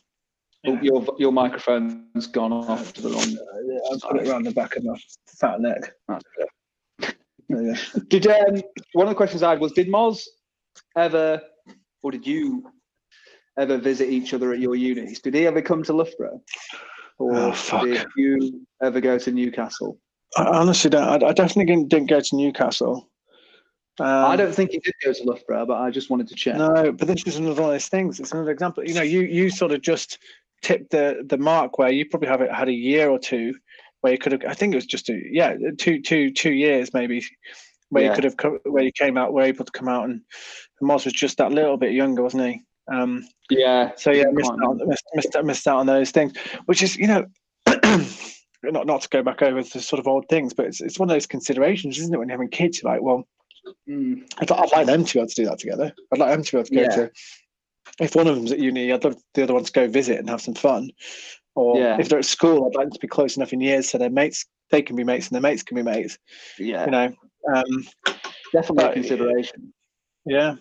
Oh, 0.68 0.80
Your 0.82 1.06
your 1.18 1.32
microphone's 1.32 2.28
gone 2.28 2.52
off 2.54 2.94
to 2.94 3.02
the 3.02 3.10
wrong. 3.10 3.38
uh, 3.38 3.92
I'll 3.92 4.00
put 4.00 4.22
it 4.22 4.28
around 4.30 4.44
the 4.44 4.52
back 4.52 4.76
of 4.76 4.84
my 4.84 4.96
fat 5.28 5.60
neck. 5.62 5.94
That's 6.08 6.24
good. 6.38 7.16
There 7.50 7.62
you 7.62 7.74
go. 7.76 8.00
Did 8.10 8.28
um, 8.28 8.62
one 8.94 9.08
of 9.08 9.10
the 9.12 9.16
questions 9.16 9.44
I 9.44 9.52
had 9.52 9.60
was 9.60 9.72
Did 9.74 9.88
Moz 9.88 10.22
ever, 10.98 11.42
or 12.02 12.12
did 12.12 12.26
you 12.26 12.72
ever 13.58 13.78
visit 13.78 14.10
each 14.10 14.34
other 14.34 14.52
at 14.54 14.60
your 14.60 14.76
unis? 14.76 15.20
Did 15.20 15.36
he 15.36 15.46
ever 15.48 15.62
come 15.62 15.84
to 15.84 15.94
Loughborough? 15.94 16.42
Or 17.20 17.54
Oh, 17.54 17.86
did 17.86 18.06
you 18.18 18.66
ever 18.84 19.00
go 19.00 19.18
to 19.18 19.32
Newcastle? 19.32 19.98
I 20.38 20.44
honestly 20.46 20.90
don't. 20.90 21.24
I, 21.24 21.28
I 21.28 21.34
definitely 21.34 21.66
didn't, 21.66 21.90
didn't 21.90 22.10
go 22.10 22.20
to 22.20 22.36
Newcastle. 22.36 23.10
Um, 23.98 24.08
I 24.26 24.36
don't 24.36 24.54
think 24.54 24.72
he 24.72 24.80
did 24.80 24.94
go 25.06 25.14
to 25.14 25.24
Loughborough, 25.24 25.66
but 25.66 25.78
I 25.80 25.90
just 25.90 26.10
wanted 26.10 26.28
to 26.28 26.36
check. 26.36 26.58
No, 26.58 26.92
but 26.92 27.08
this 27.08 27.24
is 27.26 27.38
another 27.38 27.62
one 27.62 27.70
of 27.70 27.76
those 27.76 27.88
things. 27.88 28.20
It's 28.20 28.34
another 28.34 28.52
example. 28.52 28.84
You 28.86 28.94
know, 28.96 29.02
you 29.04 29.22
you 29.22 29.50
sort 29.50 29.72
of 29.72 29.82
just 29.82 30.20
tipped 30.66 30.90
the 30.92 31.24
the 31.32 31.38
mark 31.38 31.78
where 31.78 31.92
you 31.92 32.06
probably 32.10 32.28
have 32.30 32.42
it 32.42 32.52
had 32.52 32.68
a 32.68 32.74
year 32.74 33.10
or 33.10 33.20
two 33.20 33.54
where 34.02 34.12
you 34.14 34.20
could 34.20 34.32
have. 34.32 34.42
I 34.48 34.54
think 34.56 34.74
it 34.74 34.78
was 34.78 34.86
just 34.86 35.10
a 35.10 35.18
yeah 35.40 35.54
two 35.78 36.02
two 36.02 36.32
two 36.32 36.52
years 36.54 36.94
maybe 36.94 37.24
where 37.90 38.04
Yeah. 38.04 38.10
you 38.10 38.16
could 38.16 38.24
have 38.24 38.38
co- 38.38 38.60
where 38.66 38.84
you 38.84 38.92
came 38.92 39.16
out 39.18 39.32
were 39.34 39.44
able 39.44 39.64
to 39.66 39.72
come 39.72 39.88
out 39.88 40.06
and, 40.06 40.22
and 40.82 40.90
Moz 40.90 41.06
was 41.06 41.14
just 41.14 41.38
that 41.38 41.52
little 41.52 41.78
bit 41.78 41.94
younger, 41.94 42.24
wasn't 42.24 42.46
he? 42.48 42.62
Um, 42.92 43.28
Yeah. 43.50 43.92
so 43.96 44.10
yeah, 44.12 44.26
missed 44.32 44.52
out, 44.66 44.78
missed, 44.86 45.04
missed, 45.14 45.36
out- 45.36 45.46
missed 45.46 45.68
out 45.68 45.78
on 45.78 45.86
those 45.86 46.12
things, 46.12 46.34
which 46.66 46.82
is 46.84 46.98
you 46.98 47.08
know. 47.08 47.26
Not, 48.64 48.88
not 48.88 49.02
to 49.04 49.10
go 49.10 49.22
back 49.22 49.44
over 49.44 49.62
the 49.62 49.80
sort 49.80 50.00
of 50.00 50.08
old 50.08 50.26
things, 50.28 50.52
but 50.52 50.66
it's, 50.66 50.82
it's 50.82 50.98
one 50.98 51.08
of 51.08 51.14
those 51.14 51.28
considerations, 51.28 52.00
isn't 52.00 52.12
it? 52.12 52.18
When 52.18 52.30
you're 52.30 52.34
having 52.40 52.50
kids, 52.50 52.82
you're 52.82 52.92
like, 52.92 53.02
well, 53.04 53.24
Mm, 53.88 54.24
I'd, 54.40 54.52
I'd 54.52 54.72
like 54.72 54.86
them 54.88 55.06
to 55.06 55.14
be 55.14 55.20
able 55.20 55.28
to 55.30 55.36
do 55.36 55.46
that 55.46 55.60
together. 55.60 55.92
I'd 56.12 56.18
like 56.20 56.32
them 56.32 56.44
to 56.44 56.52
be 56.52 56.58
able 56.58 56.68
to 56.70 56.74
go 56.76 56.82
Yeah. 56.82 56.96
to. 56.96 57.12
If 58.00 58.16
one 58.16 58.28
of 58.28 58.36
them's 58.36 58.52
at 58.52 58.60
uni, 58.60 58.92
I'd 58.92 59.04
love 59.04 59.16
the 59.34 59.44
other 59.44 59.54
one 59.54 59.64
to 59.64 59.72
go 59.72 59.88
visit 59.88 60.20
and 60.20 60.30
have 60.30 60.42
some 60.42 60.56
fun. 60.56 60.90
Or 61.56 61.78
Yeah. 61.80 61.98
if 62.00 62.10
they're 62.10 62.20
at 62.20 62.26
school, 62.26 62.66
I'd 62.66 62.76
like 62.76 62.86
them 62.88 62.94
to 62.94 63.00
be 63.00 63.08
close 63.08 63.38
enough 63.38 63.54
in 63.54 63.62
years 63.62 63.90
so 63.90 63.98
their 63.98 64.10
mates 64.10 64.46
they 64.72 64.82
can 64.82 64.96
be 64.96 65.04
mates 65.04 65.28
and 65.28 65.36
their 65.36 65.42
mates 65.42 65.62
can 65.64 65.76
be 65.76 65.84
mates. 65.84 66.18
yeah. 66.58 66.86
You 66.86 66.92
know, 66.92 67.14
um, 67.54 67.88
Definitely 68.52 68.86
a 68.86 68.94
consideration. 68.94 69.74
yeah. 70.26 70.56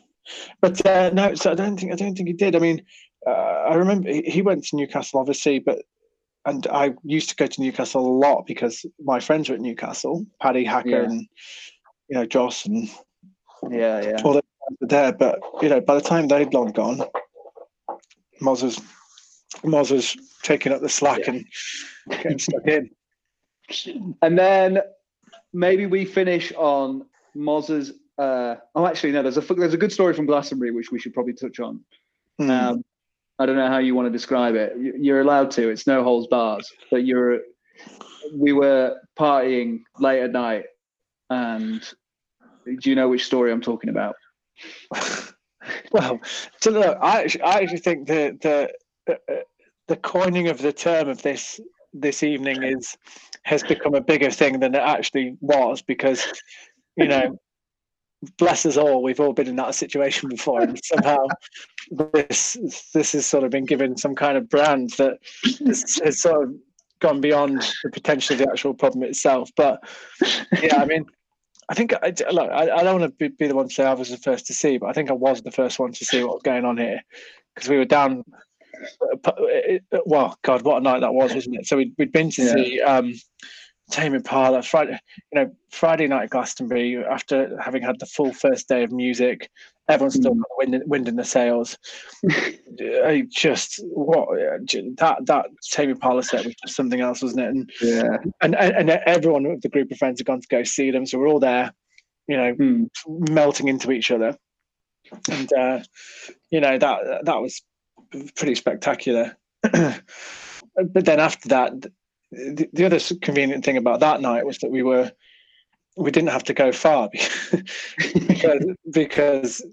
But 0.61 0.85
uh, 0.87 1.11
no, 1.15 1.35
so 1.35 1.51
I 1.51 1.55
don't 1.55 1.79
think 1.79 1.93
I 1.93 1.97
don't 1.97 2.15
think 2.15 2.29
he 2.29 2.35
did. 2.35 2.55
I 2.55 2.59
mean, 2.59 2.83
uh, 3.27 3.31
I 3.31 3.75
remember 3.75 4.09
he 4.11 4.23
he 4.23 4.43
went 4.43 4.65
to 4.67 4.77
Newcastle, 4.77 5.21
obviously, 5.21 5.59
but 5.59 5.81
and 6.47 6.67
I 6.67 6.95
used 7.03 7.31
to 7.31 7.37
go 7.37 7.47
to 7.47 7.61
Newcastle 7.63 8.07
a 8.07 8.17
lot 8.27 8.47
because 8.47 8.85
my 9.03 9.19
friends 9.21 9.49
were 9.49 9.55
at 9.55 9.61
Newcastle, 9.63 10.27
Paddy 10.43 10.65
Hacker 10.65 10.89
Yeah. 10.91 11.03
and 11.05 11.21
you 12.09 12.17
know 12.19 12.27
Joss 12.27 12.67
and 12.67 12.89
Yeah, 13.71 14.03
yeah. 14.03 14.23
all 14.23 14.35
the 14.35 14.44
were 14.81 14.87
there, 14.87 15.13
but 15.13 15.39
you 15.63 15.69
know, 15.69 15.81
by 15.81 15.95
the 15.95 16.01
time 16.01 16.29
they'd 16.29 16.53
long 16.55 16.73
gone, 16.73 17.01
Moz 18.43 18.63
was 18.63 18.81
Moz 19.63 19.91
was 19.91 20.17
taking 20.43 20.73
up 20.73 20.81
the 20.81 20.89
slack 20.89 21.27
and 21.27 21.45
getting 22.11 22.39
stuck 22.39 22.67
in. 22.67 22.91
And 24.23 24.39
then 24.39 24.81
maybe 25.53 25.87
we 25.87 26.05
finish 26.05 26.53
on 26.57 27.07
Moz's. 27.37 27.93
Uh, 28.19 28.57
oh, 28.75 28.87
actually, 28.87 29.13
no. 29.13 29.23
There's 29.23 29.39
a 29.39 29.55
there's 29.55 29.75
a 29.75 29.79
good 29.79 29.93
story 29.93 30.15
from 30.15 30.27
Glastonbury 30.27 30.71
which 30.71 30.91
we 30.93 30.99
should 30.99 31.15
probably 31.15 31.33
touch 31.33 31.61
on. 31.61 31.81
Hmm. 32.39 32.51
Um, 32.51 32.85
I 33.39 33.47
don't 33.47 33.57
know 33.57 33.67
how 33.69 33.79
you 33.79 33.95
want 33.95 34.07
to 34.07 34.11
describe 34.13 34.55
it. 34.55 34.75
You- 34.79 34.95
You're 34.99 35.21
allowed 35.21 35.51
to. 35.53 35.69
It's 35.71 35.87
no 35.87 36.03
holds 36.05 36.27
bars. 36.29 36.71
But 36.91 37.05
you're. 37.05 37.41
We 38.33 38.53
were 38.53 38.97
partying 39.19 39.81
late 39.99 40.23
at 40.23 40.31
night, 40.33 40.65
and 41.31 41.83
do 42.65 42.89
you 42.91 42.95
know 42.97 43.09
which 43.09 43.25
story 43.27 43.51
I'm 43.53 43.61
talking 43.61 43.91
about? 43.91 44.15
Well, 45.93 46.21
so 46.61 46.71
look, 46.71 46.99
I 47.01 47.23
actually, 47.23 47.43
I 47.43 47.59
actually 47.61 47.79
think 47.79 48.07
the 48.07 48.39
the 49.07 49.13
uh, 49.13 49.43
the 49.89 49.97
coining 49.97 50.49
of 50.49 50.59
the 50.59 50.73
term 50.73 51.09
of 51.09 51.23
this 51.23 51.61
this 51.93 52.23
evening 52.23 52.63
is 52.63 52.97
has 53.45 53.63
become 53.63 53.95
a 53.95 54.01
bigger 54.01 54.31
thing 54.31 54.61
than 54.61 54.75
it 54.75 54.79
actually 54.79 55.37
was 55.41 55.83
because 55.83 56.25
you 56.97 57.07
know 57.07 57.39
bless 58.39 58.65
us 58.65 58.77
all 58.77 59.03
we've 59.03 59.21
all 59.21 59.35
been 59.35 59.47
in 59.47 59.57
that 59.57 59.75
situation 59.75 60.31
before 60.31 60.63
and 60.63 60.81
somehow 60.83 61.19
this 61.91 62.57
this 62.95 63.13
has 63.13 63.27
sort 63.27 63.45
of 63.45 63.51
been 63.51 63.67
given 63.67 63.97
some 63.97 64.15
kind 64.15 64.39
of 64.39 64.49
brand 64.49 64.91
that 64.97 65.19
has, 65.67 66.01
has 66.03 66.23
sort 66.23 66.45
of 66.45 66.55
gone 67.01 67.21
beyond 67.21 67.61
the 67.83 67.91
potential 67.91 68.33
of 68.33 68.39
the 68.39 68.49
actual 68.49 68.73
problem 68.73 69.03
itself. 69.03 69.51
But 69.57 69.81
yeah 70.63 70.77
i 70.77 70.87
mean 70.87 71.05
I 71.69 71.75
think 71.75 71.95
I, 71.95 72.13
look, 72.31 72.51
I, 72.51 72.71
I 72.71 72.83
don't 72.83 73.01
want 73.01 73.19
to 73.19 73.29
be, 73.29 73.35
be 73.35 73.49
the 73.49 73.55
one 73.55 73.69
to 73.69 73.75
say 73.75 73.85
I 73.85 73.95
was 73.95 74.11
the 74.11 74.17
first 74.19 74.47
to 74.47 74.55
see, 74.55 74.79
but 74.79 74.89
I 74.89 74.93
think 74.93 75.11
I 75.11 75.15
was 75.15 75.43
the 75.43 75.51
first 75.51 75.79
one 75.79 75.93
to 75.93 76.05
see 76.05 76.23
what 76.23 76.35
was 76.35 76.43
going 76.43 76.65
on 76.65 76.77
here 76.77 77.01
because 77.55 77.69
we 77.69 77.79
were 77.79 77.85
down. 77.85 78.25
uh, 79.03 79.31
uh, 79.31 79.99
Well, 80.05 80.37
God, 80.43 80.63
what 80.63 80.79
a 80.79 80.81
night 80.81 81.01
that 81.01 81.15
was, 81.15 81.35
wasn't 81.35 81.57
it? 81.57 81.67
So 81.67 81.77
we'd, 81.77 81.95
we'd 81.99 82.13
been 82.13 82.31
to 82.31 82.43
Yeah. 82.43 82.53
see 82.53 82.81
um, 82.81 83.15
Tame 83.91 84.15
Impala 84.15 84.63
Friday, 84.63 84.99
you 85.33 85.41
know, 85.41 85.55
Friday 85.71 86.07
night 86.07 86.25
at 86.25 86.31
Glastonbury 86.31 87.05
after 87.05 87.59
having 87.61 87.83
had 87.83 87.99
the 87.99 88.07
full 88.07 88.33
first 88.33 88.69
day 88.69 88.83
of 88.83 88.93
music. 88.93 89.51
Everyone's 89.89 90.15
still 90.15 90.35
Mm. 90.35 90.39
the 90.39 90.45
wind, 90.57 90.83
wind 90.87 91.09
in 91.09 91.17
the 91.17 91.25
sails. 91.25 91.77
I 92.81 93.27
just 93.31 93.81
what 93.85 94.29
that 94.31 95.17
that 95.27 95.47
Tame 95.71 95.91
Impala 95.91 96.23
set 96.23 96.45
was 96.45 96.55
just 96.55 96.75
something 96.75 97.01
else, 97.01 97.23
wasn't 97.23 97.43
it? 97.43 97.49
And 97.51 97.71
Yeah. 97.81 98.17
and 98.41 98.55
and 98.57 98.91
everyone 98.91 99.45
of 99.47 99.61
the 99.61 99.69
group 99.69 99.91
of 99.93 99.99
friends 99.99 100.21
had 100.21 100.27
gone 100.27 100.41
to 100.41 100.49
go 100.49 100.63
see 100.63 100.91
them, 100.91 101.05
so 101.05 101.19
we're 101.19 101.29
all 101.29 101.39
there, 101.41 101.73
you 102.27 102.37
know, 102.39 102.53
Hmm. 102.55 102.85
melting 103.07 103.69
into 103.69 103.93
each 103.93 104.11
other, 104.11 104.37
and 105.31 105.53
uh, 105.53 105.81
you 106.51 106.61
know 106.61 106.79
that 106.79 107.27
that 107.27 107.43
was 107.43 107.63
pretty 108.35 108.55
spectacular. 108.55 109.37
but 109.63 111.05
then 111.05 111.21
after 111.21 111.49
that, 111.51 111.73
the, 112.35 112.69
the 112.73 112.85
other 112.85 112.99
convenient 113.23 113.65
thing 113.65 113.77
about 113.77 114.01
that 114.01 114.21
night 114.21 114.45
was 114.47 114.59
that 114.59 114.71
we 114.71 114.83
were 114.83 115.11
we 115.97 116.11
didn't 116.11 116.31
have 116.31 116.45
to 116.45 116.55
go 116.55 116.73
far 116.73 117.09
because 118.29 118.65
because 118.91 119.67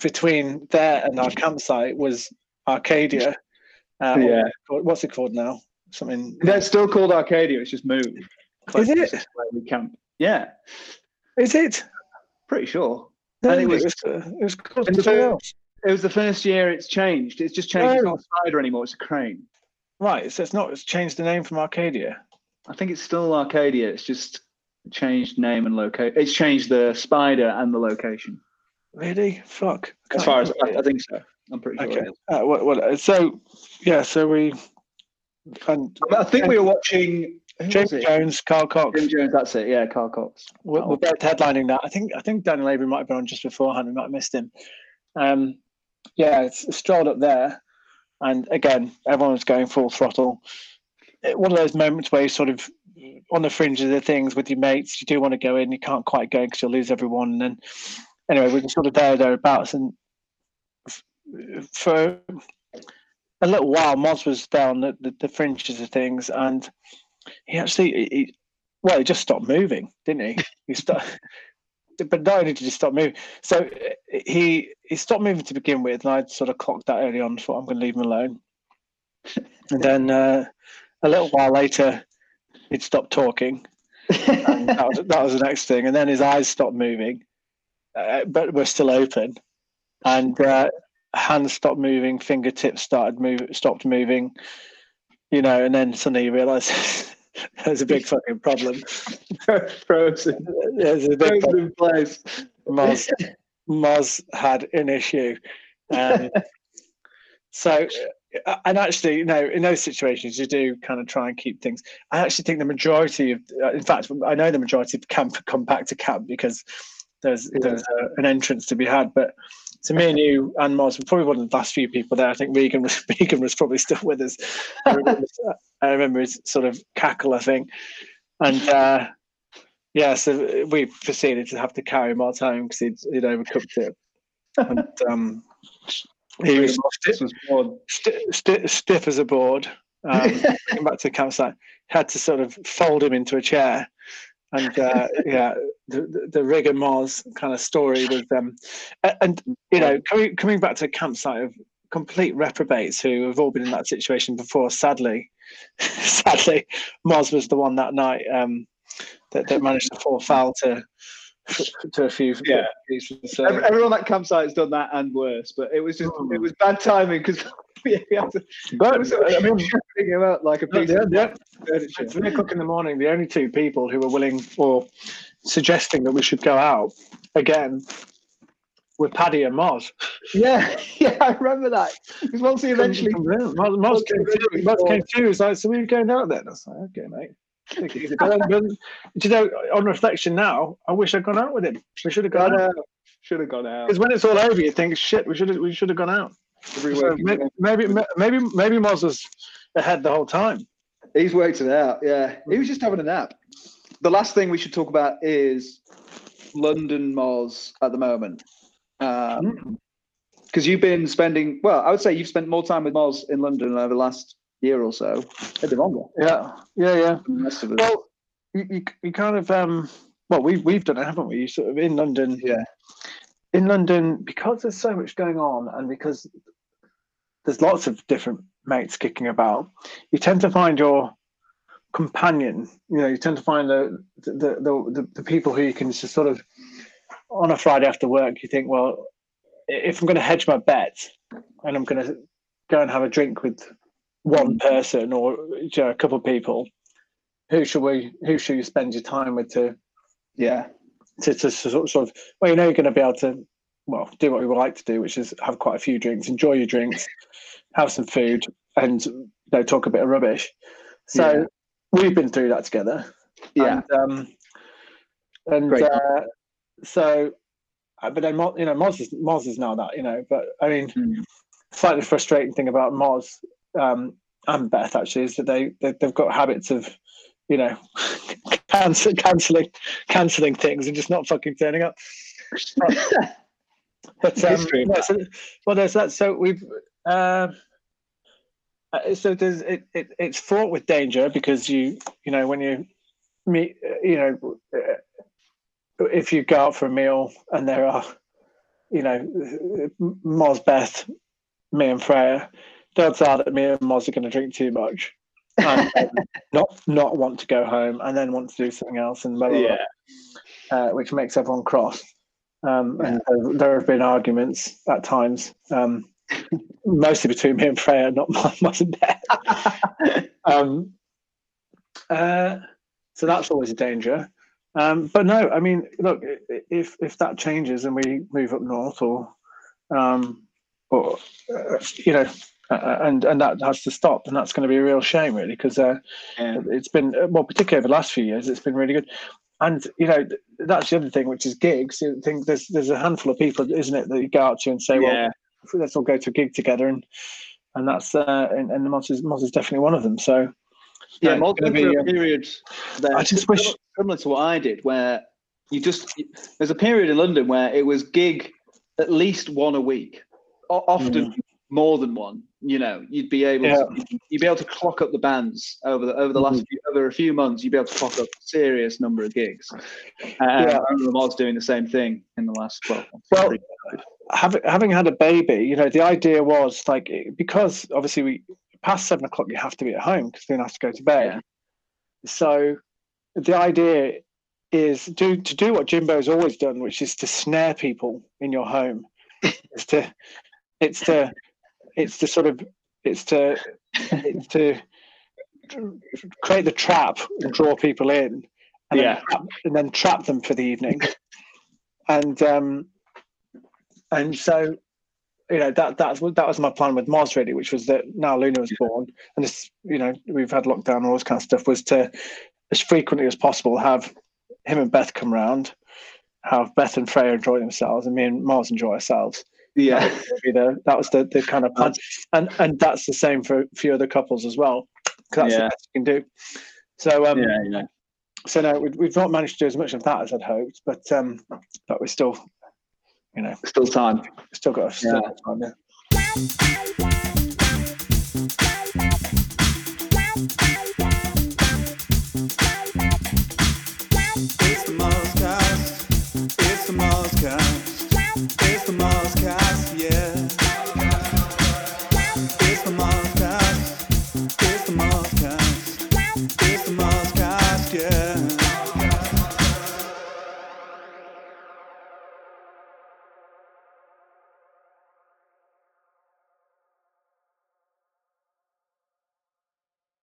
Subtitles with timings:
[0.00, 2.32] between there and our campsite was
[2.66, 3.34] Arcadia.
[4.00, 4.42] Uh, Yeah.
[4.68, 5.60] what's it called now?
[5.90, 6.38] Something.
[6.42, 7.60] That's still called Arcadia.
[7.60, 8.08] It's just moved.
[8.74, 9.12] Is it?
[9.34, 9.96] Where we camp.
[10.18, 10.50] Yeah,
[11.38, 11.84] Is it?
[12.48, 13.08] pretty sure.
[13.42, 15.54] No, And it it was- was, uh, it was called And the something else.
[15.86, 17.40] It was the first year it's changed.
[17.42, 17.94] It's just changed.
[17.96, 18.10] It's Oh.
[18.10, 18.84] not a spider anymore.
[18.84, 19.42] It's a crane.
[20.00, 20.70] Right, so it's not.
[20.72, 22.20] It's changed the name from Arcadia.
[22.68, 23.88] I think it's still Arcadia.
[23.88, 24.40] It's just
[24.90, 26.14] changed name and location.
[26.16, 28.40] It's changed the spider and the location.
[28.92, 29.42] Really?
[29.46, 29.94] Fuck.
[30.14, 31.20] As far as I, I think so.
[31.52, 31.92] I'm pretty sure.
[31.92, 32.10] Okay.
[32.28, 33.40] Uh, what, what, so
[33.82, 34.52] yeah, so we
[35.66, 37.90] and I think we were watching James?
[37.90, 38.98] Jones, Carl Cox.
[38.98, 39.32] Jim Jones.
[39.32, 39.68] That's it.
[39.68, 40.46] Yeah, Carl Cox.
[40.64, 41.80] We're, we're both headlining that.
[41.84, 43.88] I think I think Daniel Avery might have been on just beforehand.
[43.88, 44.50] We might have missed him.
[45.16, 45.58] Um,
[46.16, 47.62] yeah, it's strolled up there,
[48.20, 50.40] and again, everyone was going full throttle.
[51.22, 52.68] One of those moments where you sort of
[53.30, 55.00] on the fringes of the things with your mates.
[55.00, 57.40] You do want to go in, you can't quite go in because you'll lose everyone.
[57.42, 57.62] And
[58.30, 59.92] anyway, we were sort of there thereabouts, and
[61.72, 62.20] for
[63.40, 66.68] a little while, Moz was down the, the, the fringes of things, and
[67.46, 68.34] he actually, he-
[68.82, 70.44] well, he just stopped moving, didn't he?
[70.66, 71.18] He stopped,
[71.98, 75.82] but not only did he stop moving, so uh, he he stopped moving to begin
[75.82, 77.36] with, and I sort of clocked that early on.
[77.36, 78.40] Thought I'm going to leave him alone,
[79.70, 80.44] and then uh,
[81.02, 82.04] a little while later,
[82.70, 83.66] he'd stopped talking.
[84.08, 87.24] And that was that was the next thing, and then his eyes stopped moving,
[87.96, 89.36] uh, but were still open,
[90.04, 90.70] and uh,
[91.14, 94.32] hands stopped moving, fingertips started move stopped moving,
[95.30, 97.13] you know, and then suddenly you realise
[97.64, 98.82] there's a big fucking problem.
[99.86, 100.46] Frozen.
[100.76, 102.22] There's a big Frozen place.
[102.68, 103.10] Moz,
[103.68, 105.36] Moz had an issue.
[105.92, 106.30] Um,
[107.50, 107.86] so,
[108.46, 111.60] uh, and actually, you know, in those situations, you do kind of try and keep
[111.62, 111.82] things.
[112.10, 115.36] I actually think the majority of, uh, in fact, I know the majority of camp
[115.46, 116.64] come back to camp because
[117.22, 119.14] there's there's a, an entrance to be had.
[119.14, 119.34] But
[119.84, 122.28] to me and you and Moz were probably one of the last few people there.
[122.28, 124.36] I think Regan was Regan was probably still with us.
[124.86, 125.26] I remember,
[125.82, 127.68] I remember his sort of cackle, I think,
[128.40, 128.68] and.
[128.68, 129.06] uh
[129.96, 133.76] yeah, so we proceeded to have to carry him all home because he'd, he'd overcooked
[133.76, 133.96] it.
[134.58, 135.44] And um,
[136.44, 136.76] he was
[137.06, 137.78] This was born.
[137.88, 139.68] sti- sti- stiff as a board.
[140.02, 140.32] Um,
[140.82, 141.54] back to the campsite,
[141.86, 143.88] had to sort of fold him into a chair.
[144.54, 145.54] And uh, yeah,
[145.88, 148.56] the, the, rigor Mars kind of story with them.
[149.20, 149.42] and
[149.72, 151.54] you know, coming, coming back to a campsite of
[151.90, 154.70] complete reprobates who have all been in that situation before.
[154.70, 155.28] Sadly,
[155.80, 156.66] sadly,
[157.04, 158.66] Moz was the one that night um,
[159.32, 160.84] that, that managed to fall foul to
[161.92, 162.34] to a few.
[162.44, 162.66] Yeah.
[163.26, 166.36] So, Every- Everyone at campsite has done that and worse, but it was just it
[166.36, 166.42] hmm.
[166.42, 167.44] was bad timing because
[167.84, 168.44] we had to.
[168.78, 171.36] but I was sort of I mean, shuffling him out like a No, piece the,
[171.66, 172.02] furniture.
[172.02, 174.86] at three o'clock in the morning, the only two people who were willing or
[175.44, 176.92] suggesting that we should go out
[177.34, 177.84] again
[178.98, 179.90] were Paddy and Moz.
[180.34, 181.92] Yeah, yeah, I remember that.
[182.22, 184.62] Because once he eventually, Moz, Moz came through.
[184.62, 185.26] Moz came through.
[185.26, 187.30] He's like, "So we're going out then?" I was like, "Okay, mate."
[187.70, 188.76] Take it easy." But, then-
[189.22, 191.82] you know, on reflection now, I wish I'd gone out with him.
[192.04, 192.74] We should have I gone out
[193.24, 195.58] should have gone out because when it's all over, you think, "Shit, we should have,
[195.58, 197.86] we should have gone out." So maybe, maybe,
[198.16, 199.26] maybe, maybe Moz was
[199.76, 200.66] ahead the whole time.
[201.14, 202.00] He's worked it out.
[202.02, 203.34] Yeah, he was just having a nap.
[204.02, 205.80] The last thing we should talk about is
[206.54, 208.42] London Moz at the moment.
[209.00, 209.76] Um, mm.
[210.46, 213.40] Because you've been spending, well, I would say you've spent more time with Moz in
[213.40, 215.24] London over the last year or so.
[215.62, 216.04] Maybe longer.
[216.18, 217.18] Yeah, yeah, yeah.
[217.26, 217.78] than the rest of us.
[217.78, 218.04] Well,
[218.54, 219.88] you, you, you kind of um,
[220.28, 221.46] well, we've we've done it, haven't we?
[221.46, 222.40] Sort of in London.
[222.42, 222.64] Yeah.
[223.52, 226.26] In London, because there's so much going on, and because
[227.44, 229.70] there's lots of different mates kicking about,
[230.10, 231.12] you tend to find your
[231.92, 232.68] companion.
[232.88, 235.92] You know, you tend to find the the the, the, the people who you can
[235.92, 236.42] just sort of
[237.30, 238.42] on a Friday after work.
[238.42, 239.06] You think, well,
[239.68, 240.96] if I'm going to hedge my bet,
[241.62, 242.16] and I'm going to
[242.70, 243.62] go and have a drink with
[244.24, 246.66] one person or you know, a couple of people,
[247.50, 249.76] who should we who should you spend your time with to
[250.36, 250.66] yeah,
[251.22, 253.46] to, to sort sort of well you know you're going to be able to
[253.86, 256.28] well do what we would like to do which is have quite a few drinks
[256.28, 257.06] enjoy your drinks
[257.74, 258.44] have some food
[258.76, 260.50] and you know talk a bit of rubbish
[261.06, 261.44] so Yeah.
[261.92, 263.04] we've been through that together
[263.54, 264.28] yeah, and um
[265.46, 266.20] and uh,
[266.82, 267.30] so
[268.02, 270.68] uh, but then you know Moz is Moz is now that you know but I
[270.68, 271.24] mean Mm.
[271.72, 273.26] slightly frustrating thing about Moz
[273.78, 274.14] um,
[274.46, 276.88] and Beth actually is that they, they they've got habits of
[277.48, 277.76] you know
[278.68, 279.68] cancel, canceling
[280.08, 281.94] canceling things and just not fucking turning up.
[284.20, 285.18] But um, History yeah, so,
[285.66, 286.12] well, there's that.
[286.12, 286.62] So we've
[287.06, 287.48] uh,
[288.92, 292.86] uh, so there's it, it it's fraught with danger because you you know when you
[293.46, 298.04] meet uh, you know uh, if you go out for a meal and there are
[298.90, 299.88] you know
[300.24, 301.08] Moz Beth
[301.72, 302.50] me and Freya
[302.94, 305.12] the odds that me and Moz are going to drink too much
[305.58, 305.90] and
[306.52, 309.48] not not want to go home and then want to do something else and blah,
[309.48, 310.76] blah, blah, yeah.
[310.76, 312.02] uh, which makes everyone cross.
[312.66, 313.20] Um, and
[313.58, 316.06] there, have been arguments at times, um,
[316.86, 320.28] mostly between me and Freya, not my Moz and Beth.
[320.44, 320.92] um,
[322.08, 322.56] uh,
[323.14, 324.30] so that's always a danger.
[324.76, 326.22] Um, but no, I mean, look,
[326.70, 329.32] if if that changes and we move up north, or
[329.94, 330.46] um,
[330.90, 331.18] or
[331.54, 332.28] uh, you know,
[332.70, 335.34] uh, and and that has to stop, and that's going to be a real shame,
[335.34, 335.96] really, because uh,
[336.38, 336.60] Yeah.
[336.70, 339.08] it's been uh, well, particularly over the last few years, it's been really good.
[339.60, 340.26] And you know,
[340.58, 342.00] that's the other thing, which is gigs.
[342.00, 344.70] You think there's there's a handful of people, isn't it, that you go out to
[344.70, 345.28] and say, yeah.
[345.72, 347.04] well, let's all go to a gig together, and
[347.74, 350.18] and that's uh, and, and the Moz is Moz is definitely one of them.
[350.18, 350.52] So
[351.20, 352.46] Yeah, Moz went through a uh, period
[353.00, 355.22] there, I just wish- similar- to what I did, where
[355.70, 356.12] you just
[356.58, 358.50] there's a period in London where it was gig
[358.98, 360.22] at least one a week,
[360.68, 361.34] often
[361.70, 362.42] more than one.
[362.66, 363.84] You know, you'd be able Yeah.
[363.84, 366.78] to you'd be able to clock up the bands over the over the last few,
[366.90, 367.62] over a few months.
[367.62, 369.68] You'd be able to clock up a serious number of gigs.
[369.72, 369.80] Um,
[370.40, 370.78] Yeah.
[370.78, 373.28] I remember Moz doing the same thing in the last twelve months.
[373.30, 373.52] Well,
[374.32, 378.42] having having had a baby, you know, the idea was like because obviously we
[378.82, 380.90] past seven o'clock you have to be at home because then I have to go
[380.92, 381.26] to bed.
[381.26, 381.40] Yeah.
[382.24, 382.76] So
[383.36, 384.20] the idea
[384.72, 388.66] is do to do what Jimbo's always done, which is to snare people in your
[388.66, 389.04] home.
[389.42, 390.10] it's to
[390.80, 391.30] it's to
[391.96, 392.60] it's to sort of
[393.04, 393.56] it's to
[394.12, 394.80] it's to
[396.42, 398.42] create the trap and draw people in
[398.90, 399.14] and, Yeah.
[399.14, 401.00] then, trap, and then trap them for the evening
[402.08, 402.86] and um
[404.10, 404.76] and so
[405.50, 408.36] you know that that's that was my plan with Moz really which was that now
[408.38, 411.42] Luna was born and this you know we've had lockdown and all this kind of
[411.42, 412.10] stuff was to
[412.70, 414.14] as frequently as possible have
[414.64, 415.74] him and Beth come round
[416.44, 419.44] have Beth and Freya enjoy themselves and me and Moz enjoy ourselves
[419.76, 421.92] yeah, that was, the, that was the, the kind of plan
[422.32, 424.88] and and that's the same for a few other couples as well
[425.32, 425.58] that's Yeah.
[425.58, 426.24] the best you can do
[426.98, 427.82] so um yeah, yeah.
[428.46, 430.80] so no we, we've not managed to do as much of that as I'd hoped
[430.86, 431.40] but um
[431.88, 432.36] but we're still
[433.34, 434.22] you know Still time.
[434.52, 435.20] still got still Yeah.
[435.20, 436.83] got time yeah.